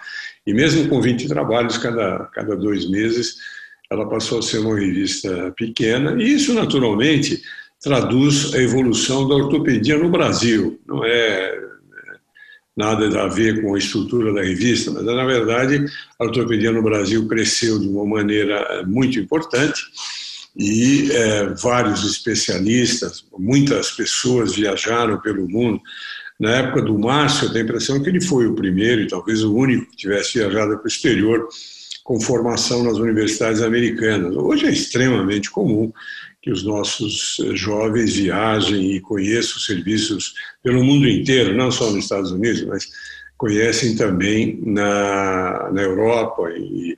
e 0.46 0.54
mesmo 0.54 0.88
com 0.88 1.00
20 1.00 1.26
trabalhos 1.26 1.78
cada, 1.78 2.26
cada 2.26 2.54
dois 2.54 2.88
meses, 2.88 3.38
ela 3.90 4.08
passou 4.08 4.38
a 4.38 4.42
ser 4.42 4.58
uma 4.58 4.78
revista 4.78 5.52
pequena, 5.56 6.22
e 6.22 6.34
isso 6.34 6.54
naturalmente 6.54 7.42
traduz 7.82 8.54
a 8.54 8.58
evolução 8.58 9.26
da 9.26 9.34
ortopedia 9.34 9.98
no 9.98 10.10
Brasil. 10.10 10.78
Não 10.86 11.04
é 11.04 11.70
nada 12.80 13.22
a 13.22 13.28
ver 13.28 13.60
com 13.60 13.74
a 13.74 13.78
estrutura 13.78 14.32
da 14.32 14.42
revista, 14.42 14.90
mas 14.90 15.04
na 15.04 15.24
verdade 15.24 15.84
a 16.18 16.24
ortopedia 16.24 16.72
no 16.72 16.82
Brasil 16.82 17.28
cresceu 17.28 17.78
de 17.78 17.86
uma 17.86 18.06
maneira 18.06 18.82
muito 18.86 19.20
importante 19.20 19.82
e 20.56 21.10
é, 21.12 21.54
vários 21.54 22.04
especialistas, 22.04 23.24
muitas 23.38 23.90
pessoas 23.92 24.54
viajaram 24.54 25.20
pelo 25.20 25.48
mundo. 25.48 25.80
Na 26.38 26.52
época 26.52 26.82
do 26.82 26.98
Márcio, 26.98 27.44
eu 27.44 27.52
tenho 27.52 27.64
a 27.64 27.68
impressão 27.68 28.02
que 28.02 28.08
ele 28.08 28.20
foi 28.20 28.46
o 28.46 28.54
primeiro 28.54 29.02
e 29.02 29.06
talvez 29.06 29.44
o 29.44 29.54
único 29.54 29.90
que 29.90 29.96
tivesse 29.96 30.38
viajado 30.38 30.76
para 30.78 30.84
o 30.84 30.88
exterior 30.88 31.46
com 32.10 32.20
formação 32.20 32.82
nas 32.82 32.98
universidades 32.98 33.62
americanas. 33.62 34.34
Hoje 34.34 34.66
é 34.66 34.72
extremamente 34.72 35.48
comum 35.48 35.92
que 36.42 36.50
os 36.50 36.64
nossos 36.64 37.36
eh, 37.38 37.54
jovens 37.54 38.16
viajem 38.16 38.96
e 38.96 39.00
conheçam 39.00 39.60
serviços 39.60 40.34
pelo 40.60 40.82
mundo 40.82 41.08
inteiro, 41.08 41.56
não 41.56 41.70
só 41.70 41.88
nos 41.88 42.02
Estados 42.02 42.32
Unidos, 42.32 42.64
mas 42.64 42.88
conhecem 43.36 43.94
também 43.94 44.60
na, 44.66 45.70
na 45.72 45.82
Europa 45.82 46.50
e 46.50 46.96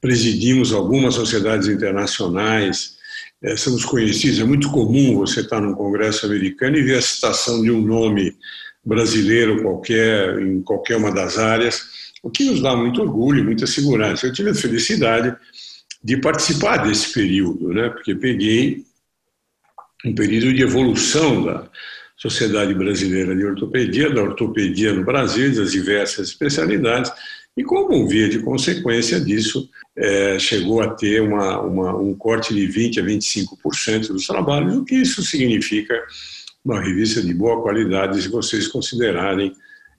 presidimos 0.00 0.72
algumas 0.72 1.16
sociedades 1.16 1.66
internacionais, 1.66 2.94
é, 3.42 3.56
somos 3.56 3.84
conhecidos, 3.84 4.38
é 4.38 4.44
muito 4.44 4.70
comum 4.70 5.16
você 5.16 5.40
estar 5.40 5.60
num 5.60 5.74
congresso 5.74 6.24
americano 6.24 6.76
e 6.76 6.84
ver 6.84 6.98
a 6.98 7.02
citação 7.02 7.62
de 7.62 7.72
um 7.72 7.82
nome 7.82 8.32
brasileiro 8.84 9.60
qualquer, 9.60 10.38
em 10.38 10.62
qualquer 10.62 10.98
uma 10.98 11.10
das 11.10 11.36
áreas, 11.36 12.05
o 12.26 12.30
que 12.30 12.42
nos 12.42 12.60
dá 12.60 12.74
muito 12.74 13.00
orgulho 13.00 13.44
muita 13.44 13.68
segurança. 13.68 14.26
Eu 14.26 14.32
tive 14.32 14.50
a 14.50 14.54
felicidade 14.54 15.36
de 16.02 16.16
participar 16.16 16.78
desse 16.78 17.12
período, 17.12 17.68
né? 17.68 17.88
porque 17.88 18.16
peguei 18.16 18.84
um 20.04 20.12
período 20.12 20.52
de 20.52 20.62
evolução 20.62 21.44
da 21.44 21.68
Sociedade 22.16 22.74
Brasileira 22.74 23.34
de 23.34 23.44
Ortopedia, 23.44 24.10
da 24.10 24.22
ortopedia 24.22 24.92
no 24.92 25.04
Brasil, 25.04 25.54
das 25.54 25.70
diversas 25.70 26.28
especialidades, 26.28 27.12
e 27.56 27.62
como 27.62 28.08
via 28.08 28.28
de 28.28 28.40
consequência 28.40 29.20
disso, 29.20 29.68
é, 29.96 30.36
chegou 30.38 30.82
a 30.82 30.94
ter 30.94 31.22
uma, 31.22 31.60
uma, 31.60 31.96
um 31.96 32.12
corte 32.12 32.52
de 32.52 32.66
20% 32.66 32.98
a 32.98 33.02
25% 33.02 34.08
dos 34.08 34.26
trabalhos, 34.26 34.74
o 34.74 34.84
que 34.84 34.96
isso 34.96 35.22
significa 35.22 35.94
uma 36.64 36.80
revista 36.82 37.22
de 37.22 37.32
boa 37.32 37.62
qualidade, 37.62 38.20
se 38.20 38.28
vocês 38.28 38.66
considerarem 38.66 39.54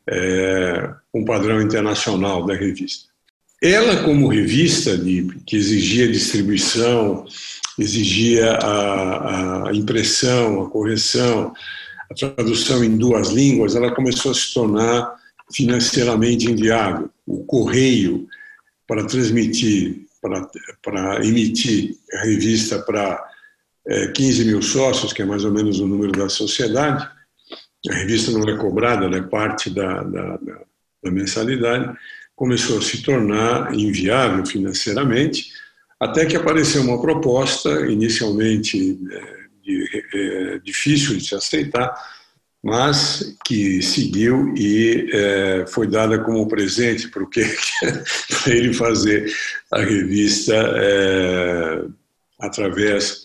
é, 0.09 0.89
um 1.13 1.25
padrão 1.25 1.61
internacional 1.61 2.45
da 2.45 2.53
revista. 2.53 3.07
Ela, 3.61 4.03
como 4.03 4.27
revista 4.27 4.97
de, 4.97 5.27
que 5.45 5.55
exigia 5.55 6.07
distribuição, 6.07 7.25
exigia 7.77 8.53
a, 8.53 9.69
a 9.69 9.73
impressão, 9.73 10.61
a 10.61 10.69
correção, 10.69 11.53
a 12.09 12.13
tradução 12.13 12.83
em 12.83 12.97
duas 12.97 13.29
línguas, 13.29 13.75
ela 13.75 13.93
começou 13.93 14.31
a 14.31 14.35
se 14.35 14.53
tornar 14.53 15.15
financeiramente 15.53 16.49
inviável. 16.49 17.09
O 17.25 17.43
correio, 17.45 18.27
para 18.87 19.05
transmitir, 19.05 20.05
para, 20.21 20.47
para 20.83 21.25
emitir 21.25 21.95
a 22.13 22.25
revista 22.25 22.79
para 22.79 23.23
é, 23.87 24.07
15 24.07 24.45
mil 24.45 24.61
sócios, 24.61 25.13
que 25.13 25.21
é 25.21 25.25
mais 25.25 25.43
ou 25.43 25.51
menos 25.51 25.79
o 25.79 25.87
número 25.87 26.11
da 26.11 26.29
sociedade, 26.29 27.09
a 27.89 27.93
revista 27.93 28.31
não 28.31 28.47
é 28.47 28.57
cobrada, 28.57 29.05
ela 29.05 29.17
é 29.17 29.21
parte 29.21 29.69
da, 29.69 30.03
da, 30.03 30.37
da, 30.37 30.61
da 31.03 31.11
mensalidade, 31.11 31.95
começou 32.35 32.77
a 32.77 32.81
se 32.81 33.01
tornar 33.01 33.73
inviável 33.73 34.45
financeiramente, 34.45 35.51
até 35.99 36.25
que 36.25 36.35
apareceu 36.35 36.83
uma 36.83 37.01
proposta, 37.01 37.69
inicialmente 37.87 38.99
é, 39.11 39.37
de, 39.63 40.05
é, 40.13 40.59
difícil 40.59 41.17
de 41.17 41.27
se 41.27 41.35
aceitar, 41.35 41.95
mas 42.63 43.35
que 43.45 43.81
seguiu 43.81 44.53
e 44.55 45.09
é, 45.11 45.65
foi 45.67 45.87
dada 45.87 46.19
como 46.19 46.47
presente 46.47 47.07
para 47.09 47.23
ele 48.45 48.73
fazer 48.73 49.31
a 49.71 49.79
revista 49.79 50.53
é, 50.53 51.85
através 52.39 53.23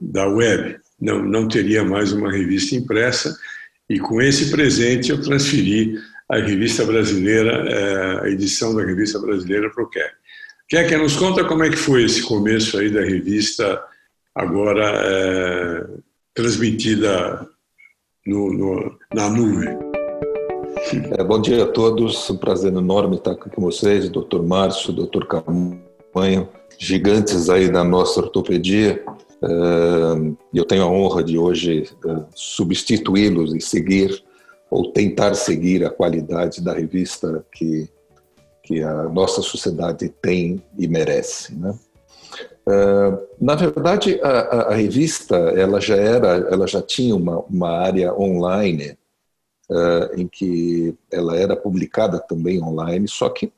da 0.00 0.26
web. 0.26 0.78
Não, 1.00 1.22
não 1.22 1.48
teria 1.48 1.84
mais 1.84 2.12
uma 2.12 2.30
revista 2.30 2.74
impressa 2.74 3.36
e 3.92 3.98
com 3.98 4.22
esse 4.22 4.50
presente 4.50 5.10
eu 5.10 5.20
transferi 5.20 5.98
a 6.26 6.38
revista 6.38 6.82
brasileira, 6.82 7.52
é, 7.68 8.20
a 8.24 8.28
edição 8.30 8.74
da 8.74 8.82
revista 8.82 9.18
brasileira 9.18 9.68
para 9.68 9.84
o 9.84 9.86
Keck. 9.86 10.14
Keck, 10.66 10.96
nos 10.96 11.14
conta 11.14 11.44
como 11.44 11.62
é 11.62 11.68
que 11.68 11.76
foi 11.76 12.04
esse 12.04 12.22
começo 12.22 12.78
aí 12.78 12.88
da 12.88 13.02
revista 13.02 13.84
agora 14.34 14.90
é, 15.04 15.86
transmitida 16.32 17.46
no, 18.26 18.50
no, 18.50 18.98
na 19.12 19.28
nuvem. 19.28 19.78
É, 21.18 21.22
bom 21.22 21.38
dia 21.38 21.64
a 21.64 21.66
todos, 21.66 22.30
um 22.30 22.38
prazer 22.38 22.72
enorme 22.72 23.16
estar 23.16 23.32
aqui 23.32 23.50
com 23.50 23.60
vocês, 23.60 24.08
doutor 24.08 24.42
Márcio, 24.42 24.90
doutor 24.90 25.26
Camanho, 25.26 26.48
gigantes 26.78 27.50
aí 27.50 27.70
da 27.70 27.84
nossa 27.84 28.20
ortopedia. 28.20 29.04
Eu 30.54 30.64
tenho 30.64 30.84
a 30.84 30.90
honra 30.90 31.24
de 31.24 31.36
hoje 31.36 31.90
é, 32.06 32.24
substituí-los 32.34 33.54
e 33.54 33.60
seguir 33.60 34.22
ou 34.70 34.92
tentar 34.92 35.34
seguir 35.34 35.84
a 35.84 35.90
qualidade 35.90 36.62
da 36.62 36.72
revista 36.72 37.44
que, 37.52 37.88
que 38.62 38.82
a 38.82 39.08
nossa 39.08 39.42
sociedade 39.42 40.08
tem 40.08 40.62
e 40.78 40.86
merece. 40.86 41.54
Né? 41.54 41.74
Na 43.40 43.54
verdade, 43.56 44.20
a, 44.22 44.28
a, 44.28 44.74
revista 44.74 45.36
ela 45.36 45.80
já 45.80 45.96
era, 45.96 46.28
ela 46.50 46.66
já 46.66 46.80
tinha 46.80 47.14
uma, 47.14 47.40
uma 47.40 47.68
área 47.68 48.14
online 48.14 48.96
em 50.16 50.28
que 50.28 50.94
ela 51.10 51.36
era 51.36 51.56
publicada 51.56 52.20
também 52.20 52.62
online, 52.62 53.08
só 53.08 53.28
que 53.28 53.52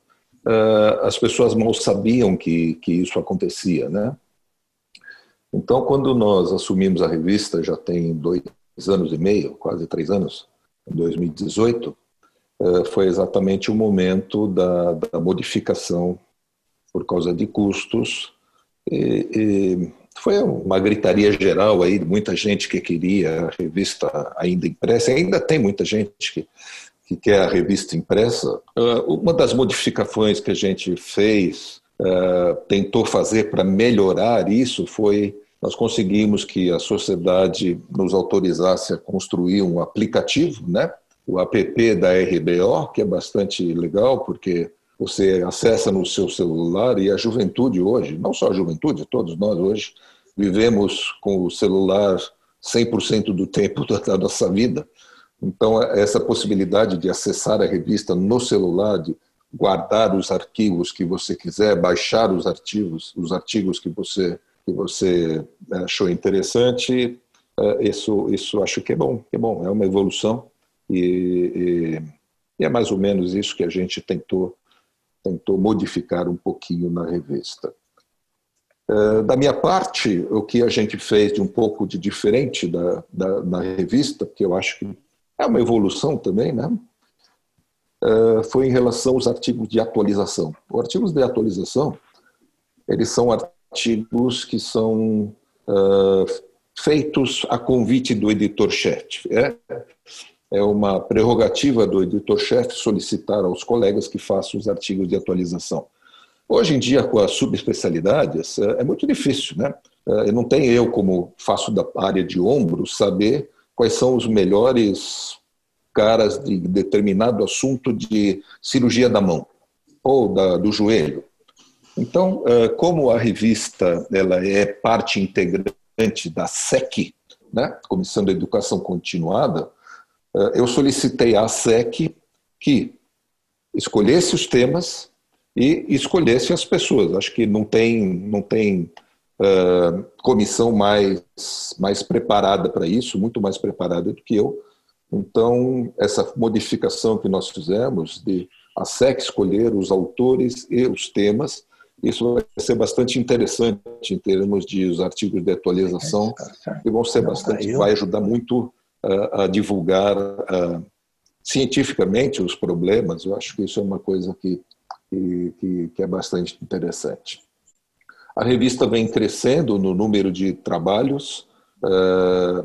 as 1.01 1.17
pessoas 1.17 1.53
mal 1.53 1.73
sabiam 1.73 2.35
que, 2.35 2.75
que 2.75 2.93
isso 2.93 3.19
acontecia, 3.19 3.89
né? 3.89 4.15
Então, 5.55 5.85
quando 5.85 6.13
nós 6.13 6.51
assumimos 6.51 7.01
a 7.01 7.07
revista, 7.07 7.63
já 7.63 7.77
tem 7.77 8.13
dois 8.13 8.41
anos 8.89 9.13
e 9.13 9.17
meio, 9.17 9.51
quase 9.51 9.87
três 9.87 10.11
anos, 10.11 10.49
em 10.85 10.93
2018, 10.93 11.95
eh, 12.61 12.85
foi 12.85 13.07
exatamente 13.07 13.71
o 13.71 13.75
momento 13.75 14.47
da, 14.47 14.91
da 14.93 15.19
modificação 15.19 16.19
por 16.91 17.05
causa 17.05 17.33
de 17.33 17.47
custos. 17.47 18.33
E, 18.91 19.29
e 19.33 19.91
foi 20.17 20.43
uma 20.43 20.77
gritaria 20.77 21.31
geral 21.31 21.81
aí, 21.81 22.03
muita 22.03 22.35
gente 22.35 22.67
que 22.67 22.81
queria 22.81 23.45
a 23.45 23.49
revista 23.57 24.33
ainda 24.35 24.67
impressa, 24.67 25.11
ainda 25.11 25.39
tem 25.39 25.57
muita 25.57 25.85
gente 25.85 26.33
que, 26.33 26.45
que 27.07 27.15
quer 27.15 27.39
a 27.39 27.49
revista 27.49 27.95
impressa. 27.95 28.61
Eh, 28.75 29.03
uma 29.07 29.33
das 29.33 29.53
modificações 29.53 30.41
que 30.41 30.51
a 30.51 30.55
gente 30.55 30.97
fez, 30.97 31.81
eh, 31.97 32.57
tentou 32.67 33.05
fazer 33.05 33.49
para 33.49 33.63
melhorar 33.63 34.51
isso, 34.51 34.85
foi 34.85 35.33
nós 35.65 35.73
conseguimos 35.73 36.45
que 36.45 36.69
a 36.69 36.77
sociedade 36.77 37.81
nos 37.89 38.13
autorizasse 38.13 38.93
a 38.93 38.97
construir 38.97 39.63
um 39.63 39.79
aplicativo, 39.79 40.63
né? 40.67 40.93
o 41.25 41.39
app 41.39 41.95
da 41.95 42.09
RBO, 42.13 42.91
que 42.93 43.01
é 43.01 43.05
bastante 43.05 43.73
legal, 43.73 44.19
porque 44.19 44.71
você 44.99 45.43
acessa 45.43 45.91
no 45.91 46.05
seu 46.05 46.29
celular 46.29 46.99
e 46.99 47.09
a 47.09 47.17
juventude 47.17 47.81
hoje, 47.81 48.15
não 48.15 48.31
só 48.31 48.51
a 48.51 48.53
juventude, 48.53 49.07
todos 49.07 49.35
nós 49.39 49.57
hoje, 49.57 49.95
vivemos 50.37 51.17
com 51.19 51.43
o 51.43 51.49
celular 51.49 52.19
100% 52.63 53.33
do 53.33 53.47
tempo 53.47 53.87
da 54.05 54.19
nossa 54.19 54.51
vida. 54.51 54.87
Então, 55.41 55.81
essa 55.81 56.19
possibilidade 56.19 56.95
de 56.95 57.09
acessar 57.09 57.59
a 57.59 57.65
revista 57.65 58.13
no 58.13 58.39
celular, 58.39 58.99
de 58.99 59.17
guardar 59.51 60.15
os 60.15 60.29
arquivos 60.29 60.91
que 60.91 61.03
você 61.03 61.35
quiser, 61.35 61.75
baixar 61.75 62.31
os 62.31 62.45
artigos, 62.45 63.15
os 63.17 63.31
artigos 63.31 63.79
que 63.79 63.89
você 63.89 64.39
que 64.65 64.73
você 64.73 65.45
né, 65.67 65.83
achou 65.83 66.09
interessante, 66.09 67.19
é, 67.57 67.87
isso, 67.87 68.27
isso 68.33 68.61
acho 68.63 68.81
que 68.81 68.93
é 68.93 68.95
bom, 68.95 69.19
que 69.19 69.35
é 69.35 69.39
bom, 69.39 69.65
é 69.65 69.69
uma 69.69 69.85
evolução 69.85 70.47
e, 70.89 70.99
e, 70.99 72.01
e, 72.59 72.65
é 72.65 72.69
mais 72.69 72.91
ou 72.91 72.97
menos 72.97 73.35
isso 73.35 73.55
que 73.55 73.63
a 73.63 73.69
gente 73.69 74.01
tentou, 74.01 74.57
tentou 75.23 75.57
modificar 75.57 76.27
um 76.27 76.35
pouquinho 76.35 76.89
na 76.89 77.05
revista. 77.05 77.73
É, 78.89 79.21
da 79.21 79.37
minha 79.37 79.53
parte, 79.53 80.25
o 80.29 80.41
que 80.41 80.63
a 80.63 80.67
gente 80.67 80.97
fez 80.97 81.31
de 81.31 81.41
um 81.41 81.47
pouco 81.47 81.87
de 81.87 81.97
diferente 81.97 82.67
da, 82.67 83.03
da, 83.11 83.39
da 83.41 83.61
revista, 83.61 84.25
porque 84.25 84.43
eu 84.43 84.55
acho 84.55 84.79
que 84.79 84.97
é 85.37 85.45
uma 85.45 85.59
evolução 85.59 86.17
também, 86.17 86.51
né? 86.51 86.71
Foi 88.51 88.67
em 88.67 88.71
relação 88.71 89.15
aos 89.15 89.25
artigos 89.25 89.67
de 89.67 89.79
atualização. 89.79 90.55
Os 90.69 90.79
artigos 90.79 91.11
de 91.11 91.23
atualização, 91.23 91.97
eles 92.87 93.09
são 93.09 93.31
artigos 93.31 93.54
que 94.45 94.59
são 94.59 95.33
uh, 95.67 96.25
feitos 96.77 97.45
a 97.49 97.57
convite 97.57 98.13
do 98.15 98.31
editor-chefe. 98.31 99.29
É, 99.31 99.55
é 100.51 100.61
uma 100.63 100.99
prerrogativa 100.99 101.85
do 101.85 102.03
editor-chefe 102.03 102.73
solicitar 102.73 103.43
aos 103.43 103.63
colegas 103.63 104.07
que 104.07 104.17
façam 104.17 104.59
os 104.59 104.67
artigos 104.67 105.07
de 105.07 105.15
atualização. 105.15 105.87
Hoje 106.47 106.75
em 106.75 106.79
dia, 106.79 107.03
com 107.03 107.19
as 107.19 107.31
subespecialidades, 107.31 108.59
é 108.59 108.83
muito 108.83 109.07
difícil, 109.07 109.57
né? 109.57 109.73
Não 110.31 110.43
tem 110.43 110.67
eu, 110.67 110.91
como 110.91 111.33
faço 111.37 111.71
da 111.71 111.83
área 111.97 112.23
de 112.23 112.39
ombro, 112.39 112.85
saber 112.85 113.49
quais 113.75 113.93
são 113.93 114.15
os 114.15 114.27
melhores 114.27 115.39
caras 115.91 116.37
de 116.43 116.57
determinado 116.57 117.43
assunto 117.43 117.91
de 117.91 118.43
cirurgia 118.61 119.09
da 119.09 119.19
mão 119.19 119.47
ou 120.03 120.33
da, 120.33 120.57
do 120.57 120.71
joelho. 120.71 121.23
Então, 121.97 122.43
como 122.77 123.09
a 123.09 123.17
revista 123.17 124.05
ela 124.11 124.45
é 124.45 124.65
parte 124.65 125.19
integrante 125.19 126.29
da 126.29 126.45
SEC, 126.45 127.13
né, 127.53 127.77
Comissão 127.87 128.25
de 128.25 128.31
Educação 128.31 128.79
Continuada, 128.79 129.69
eu 130.53 130.67
solicitei 130.67 131.37
à 131.37 131.47
SEC 131.47 132.13
que 132.59 132.95
escolhesse 133.73 134.35
os 134.35 134.47
temas 134.47 135.09
e 135.55 135.85
escolhesse 135.89 136.51
as 136.51 136.65
pessoas. 136.65 137.13
Acho 137.13 137.33
que 137.33 137.45
não 137.45 137.63
tem, 137.63 138.03
não 138.03 138.41
tem 138.41 138.91
uh, 139.39 140.03
comissão 140.21 140.71
mais, 140.71 141.23
mais 141.79 142.03
preparada 142.03 142.69
para 142.69 142.85
isso, 142.87 143.17
muito 143.17 143.39
mais 143.39 143.57
preparada 143.57 144.11
do 144.11 144.21
que 144.21 144.35
eu. 144.35 144.61
Então, 145.11 145.93
essa 145.97 146.33
modificação 146.35 147.17
que 147.17 147.29
nós 147.29 147.49
fizemos 147.49 148.21
de 148.23 148.49
a 148.75 148.83
SEC 148.83 149.19
escolher 149.19 149.73
os 149.73 149.91
autores 149.91 150.67
e 150.69 150.85
os 150.85 151.07
temas, 151.07 151.63
isso 152.03 152.33
vai 152.33 152.43
ser 152.59 152.75
bastante 152.75 153.19
interessante 153.19 153.81
em 154.11 154.17
termos 154.17 154.65
de 154.65 154.85
os 154.85 154.99
artigos 154.99 155.43
de 155.43 155.51
atualização 155.51 156.33
e 156.85 156.89
vão 156.89 157.03
ser 157.03 157.21
bastante, 157.21 157.71
vai 157.73 157.91
ajudar 157.91 158.21
muito 158.21 158.73
uh, 159.03 159.41
a 159.41 159.47
divulgar 159.47 160.17
uh, 160.17 160.85
cientificamente 161.43 162.41
os 162.41 162.55
problemas. 162.55 163.25
Eu 163.25 163.35
acho 163.35 163.55
que 163.55 163.63
isso 163.63 163.79
é 163.79 163.83
uma 163.83 163.99
coisa 163.99 164.35
que 164.39 164.61
que, 165.59 165.91
que, 165.95 166.03
é 166.03 166.07
bastante 166.07 166.57
interessante. 166.61 167.41
A 168.35 168.43
revista 168.43 168.87
vem 168.87 169.07
crescendo 169.07 169.77
no 169.79 169.93
número 169.93 170.31
de 170.31 170.53
trabalhos 170.53 171.47
uh, 171.83 172.61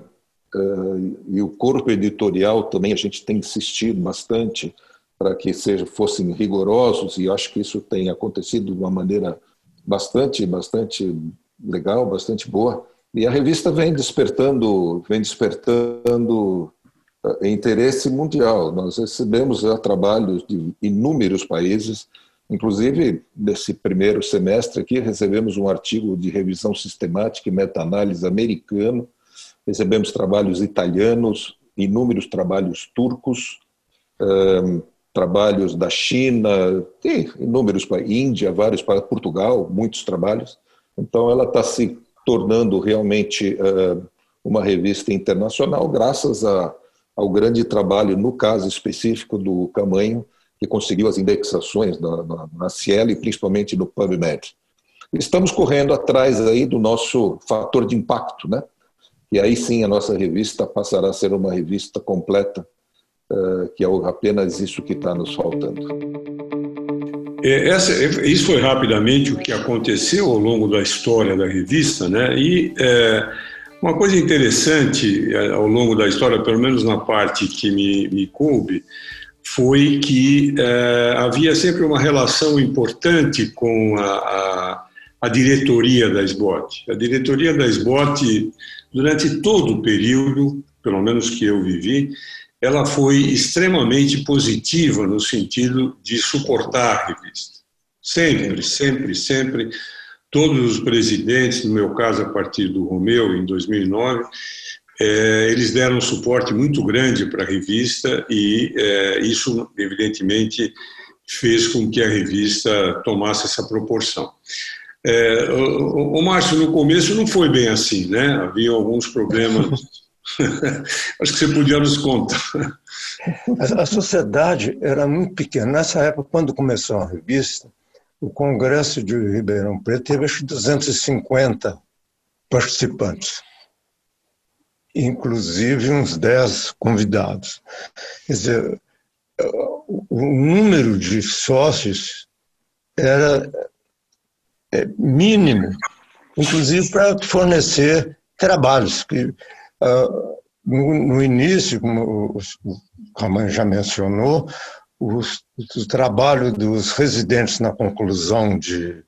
uh, 0.54 1.16
e 1.28 1.40
o 1.40 1.48
corpo 1.48 1.90
editorial 1.90 2.64
também 2.64 2.92
a 2.92 2.96
gente 2.96 3.24
tem 3.24 3.36
insistido 3.36 4.00
bastante 4.00 4.74
para 5.20 5.34
que 5.34 5.52
seja, 5.52 5.84
fossem 5.84 6.32
rigorosos 6.32 7.18
e 7.18 7.28
acho 7.28 7.52
que 7.52 7.60
isso 7.60 7.78
tem 7.82 8.08
acontecido 8.08 8.72
de 8.74 8.80
uma 8.80 8.90
maneira 8.90 9.38
bastante, 9.86 10.46
bastante 10.46 11.14
legal, 11.62 12.06
bastante 12.06 12.50
boa. 12.50 12.86
E 13.12 13.26
a 13.26 13.30
revista 13.30 13.70
vem 13.70 13.92
despertando, 13.92 15.04
vem 15.06 15.20
despertando 15.20 16.72
uh, 17.22 17.46
interesse 17.46 18.08
mundial. 18.08 18.72
Nós 18.72 18.96
recebemos 18.96 19.60
já 19.60 19.76
trabalhos 19.76 20.42
de 20.48 20.72
inúmeros 20.80 21.44
países 21.44 22.08
Inclusive, 22.50 23.24
nesse 23.34 23.72
primeiro 23.72 24.20
semestre 24.24 24.82
aqui, 24.82 24.98
recebemos 24.98 25.56
um 25.56 25.68
artigo 25.68 26.16
de 26.16 26.30
revisão 26.30 26.74
sistemática 26.74 27.48
e 27.48 27.52
meta-análise 27.52 28.26
americano, 28.26 29.08
recebemos 29.64 30.10
trabalhos 30.10 30.60
italianos, 30.60 31.56
inúmeros 31.76 32.26
trabalhos 32.26 32.90
turcos, 32.92 33.60
um, 34.20 34.82
trabalhos 35.12 35.74
da 35.74 35.90
China, 35.90 36.84
inúmeros 37.38 37.84
para 37.84 38.02
Índia, 38.02 38.52
vários 38.52 38.82
para 38.82 39.02
Portugal, 39.02 39.68
muitos 39.70 40.04
trabalhos. 40.04 40.58
Então, 40.96 41.30
ela 41.30 41.44
está 41.44 41.62
se 41.62 41.98
tornando 42.24 42.78
realmente 42.78 43.54
uh, 43.54 44.06
uma 44.44 44.62
revista 44.62 45.12
internacional, 45.12 45.88
graças 45.88 46.44
a, 46.44 46.74
ao 47.16 47.28
grande 47.28 47.64
trabalho, 47.64 48.16
no 48.16 48.32
caso 48.32 48.68
específico 48.68 49.36
do 49.36 49.68
Camanho, 49.68 50.24
que 50.58 50.66
conseguiu 50.66 51.08
as 51.08 51.18
indexações 51.18 51.98
na, 51.98 52.22
na, 52.22 52.48
na 52.52 52.68
Cielo 52.68 53.10
e 53.10 53.16
principalmente 53.16 53.76
no 53.76 53.86
PubMed. 53.86 54.54
Estamos 55.12 55.50
correndo 55.50 55.92
atrás 55.92 56.40
aí 56.40 56.64
do 56.64 56.78
nosso 56.78 57.38
fator 57.48 57.84
de 57.84 57.96
impacto, 57.96 58.48
né? 58.48 58.62
E 59.32 59.40
aí 59.40 59.56
sim 59.56 59.82
a 59.82 59.88
nossa 59.88 60.16
revista 60.16 60.66
passará 60.66 61.08
a 61.08 61.12
ser 61.12 61.32
uma 61.32 61.52
revista 61.52 61.98
completa, 61.98 62.66
que 63.76 63.84
é 63.84 63.88
apenas 64.04 64.60
isso 64.60 64.82
que 64.82 64.92
está 64.92 65.14
nos 65.14 65.34
faltando. 65.34 65.86
É, 67.42 67.68
essa, 67.68 67.92
isso 68.24 68.46
foi 68.46 68.60
rapidamente 68.60 69.32
o 69.32 69.38
que 69.38 69.52
aconteceu 69.52 70.26
ao 70.26 70.38
longo 70.38 70.68
da 70.68 70.82
história 70.82 71.36
da 71.36 71.46
revista, 71.46 72.08
né? 72.08 72.36
E 72.36 72.74
é, 72.78 73.28
uma 73.82 73.96
coisa 73.96 74.16
interessante 74.16 75.34
é, 75.34 75.50
ao 75.50 75.66
longo 75.66 75.94
da 75.94 76.06
história, 76.06 76.42
pelo 76.42 76.58
menos 76.58 76.84
na 76.84 76.98
parte 76.98 77.46
que 77.46 77.70
me, 77.70 78.08
me 78.08 78.26
coube, 78.26 78.84
foi 79.54 79.98
que 79.98 80.54
eh, 80.56 81.14
havia 81.16 81.54
sempre 81.54 81.82
uma 81.82 81.98
relação 81.98 82.60
importante 82.60 83.46
com 83.46 83.96
a, 83.98 84.04
a, 84.04 84.86
a, 85.22 85.28
diretoria 85.28 86.08
da 86.08 86.22
SBOT. 86.22 86.84
A 86.88 86.94
diretoria 86.94 87.52
da 87.54 87.66
SBOT, 87.66 88.52
durante 88.92 89.40
todo 89.40 89.74
o 89.74 89.82
período, 89.82 90.62
pelo 90.82 91.02
menos 91.02 91.30
que 91.30 91.46
eu 91.46 91.62
vivi, 91.62 92.10
ela 92.60 92.84
foi 92.84 93.16
extremamente 93.16 94.22
positiva 94.22 95.06
no 95.06 95.18
sentido 95.18 95.96
de 96.02 96.18
suportar 96.18 96.96
a 96.96 97.06
revista. 97.06 97.60
Sempre, 98.02 98.62
sempre, 98.62 99.14
sempre. 99.14 99.70
Todos 100.30 100.72
os 100.72 100.80
presidentes, 100.80 101.64
no 101.64 101.72
meu 101.72 101.94
caso, 101.94 102.22
a 102.22 102.28
partir 102.28 102.68
do 102.68 102.84
Romeu, 102.84 103.34
em 103.34 103.44
2009, 103.46 104.24
é, 105.00 105.48
eles 105.50 105.72
deram 105.72 105.96
um 105.96 106.00
suporte 106.00 106.52
muito 106.52 106.84
grande 106.84 107.26
para 107.26 107.42
a 107.42 107.46
revista 107.46 108.26
e 108.28 108.72
é, 108.76 109.20
isso, 109.20 109.70
evidentemente, 109.78 110.72
fez 111.26 111.68
com 111.68 111.90
que 111.90 112.02
a 112.02 112.08
revista 112.08 113.00
tomasse 113.04 113.46
essa 113.46 113.66
proporção. 113.66 114.30
É, 115.04 115.50
o, 115.50 116.18
o 116.18 116.22
Márcio, 116.22 116.58
no 116.58 116.72
começo 116.72 117.14
não 117.14 117.26
foi 117.26 117.48
bem 117.48 117.68
assim, 117.68 118.06
né? 118.06 118.34
Havia 118.34 118.70
alguns 118.70 119.06
problemas. 119.06 119.80
Acho 121.20 121.32
que 121.32 121.38
você 121.38 121.48
podia 121.48 121.78
nos 121.78 121.98
contar. 121.98 122.40
A 123.78 123.86
sociedade 123.86 124.78
era 124.80 125.06
muito 125.06 125.34
pequena. 125.34 125.66
Nessa 125.66 126.00
época, 126.02 126.28
quando 126.30 126.54
começou 126.54 126.98
a 126.98 127.06
revista, 127.06 127.68
o 128.20 128.30
Congresso 128.30 129.02
de 129.02 129.16
Ribeirão 129.16 129.78
Preto 129.82 130.04
teve 130.04 130.24
acho 130.24 130.44
250 130.44 131.78
participantes 132.48 133.42
inclusive 134.94 135.90
uns 135.90 136.16
10 136.16 136.72
convidados. 136.78 137.62
Quer 138.26 138.32
dizer, 138.32 138.80
o 139.86 140.20
número 140.20 140.98
de 140.98 141.22
sócios 141.22 142.28
era 142.96 143.50
é, 144.72 144.86
mínimo, 144.98 145.70
inclusive 146.36 146.90
para 146.90 147.16
fornecer 147.22 148.18
trabalhos. 148.36 149.04
Que, 149.04 149.32
ah, 149.80 150.08
no, 150.64 151.22
início, 151.22 151.80
como 151.80 152.36
o 152.36 152.76
Raman 153.18 153.48
já 153.48 153.64
mencionou, 153.64 154.48
os, 154.98 155.42
o 155.76 155.86
trabalho 155.86 156.52
dos 156.52 156.92
residentes 156.92 157.58
na 157.58 157.72
conclusão 157.72 158.58
de, 158.58 159.02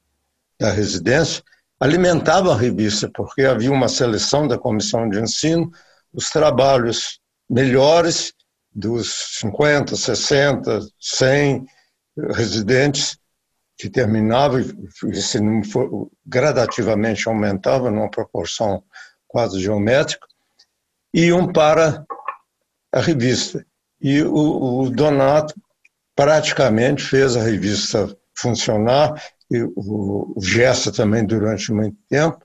da 0.58 0.70
residência 0.70 1.42
alimentava 1.78 2.52
a 2.52 2.56
revista, 2.56 3.10
porque 3.12 3.42
havia 3.42 3.70
uma 3.70 3.88
seleção 3.88 4.48
da 4.48 4.56
comissão 4.56 5.08
de 5.08 5.20
ensino, 5.20 5.70
os 6.12 6.30
trabalhos 6.30 7.20
melhores 7.50 8.32
dos 8.74 9.38
50, 9.40 9.96
60, 9.96 10.80
100 10.98 11.66
residentes 12.30 13.18
que 13.76 13.90
terminavam, 13.90 14.60
esse 15.08 15.40
número 15.40 16.10
gradativamente 16.24 17.28
aumentava 17.28 17.90
numa 17.90 18.10
proporção 18.10 18.82
quase 19.26 19.60
geométrica, 19.60 20.26
iam 21.12 21.52
para 21.52 22.04
a 22.92 23.00
revista. 23.00 23.64
E 24.00 24.22
o, 24.22 24.82
o 24.82 24.90
Donato 24.90 25.54
praticamente 26.14 27.02
fez 27.02 27.36
a 27.36 27.42
revista 27.42 28.14
funcionar 28.34 29.22
e 29.50 29.62
o, 29.62 30.32
o 30.36 30.40
Gesta 30.42 30.90
também 30.90 31.24
durante 31.24 31.72
muito 31.72 31.96
tempo, 32.08 32.38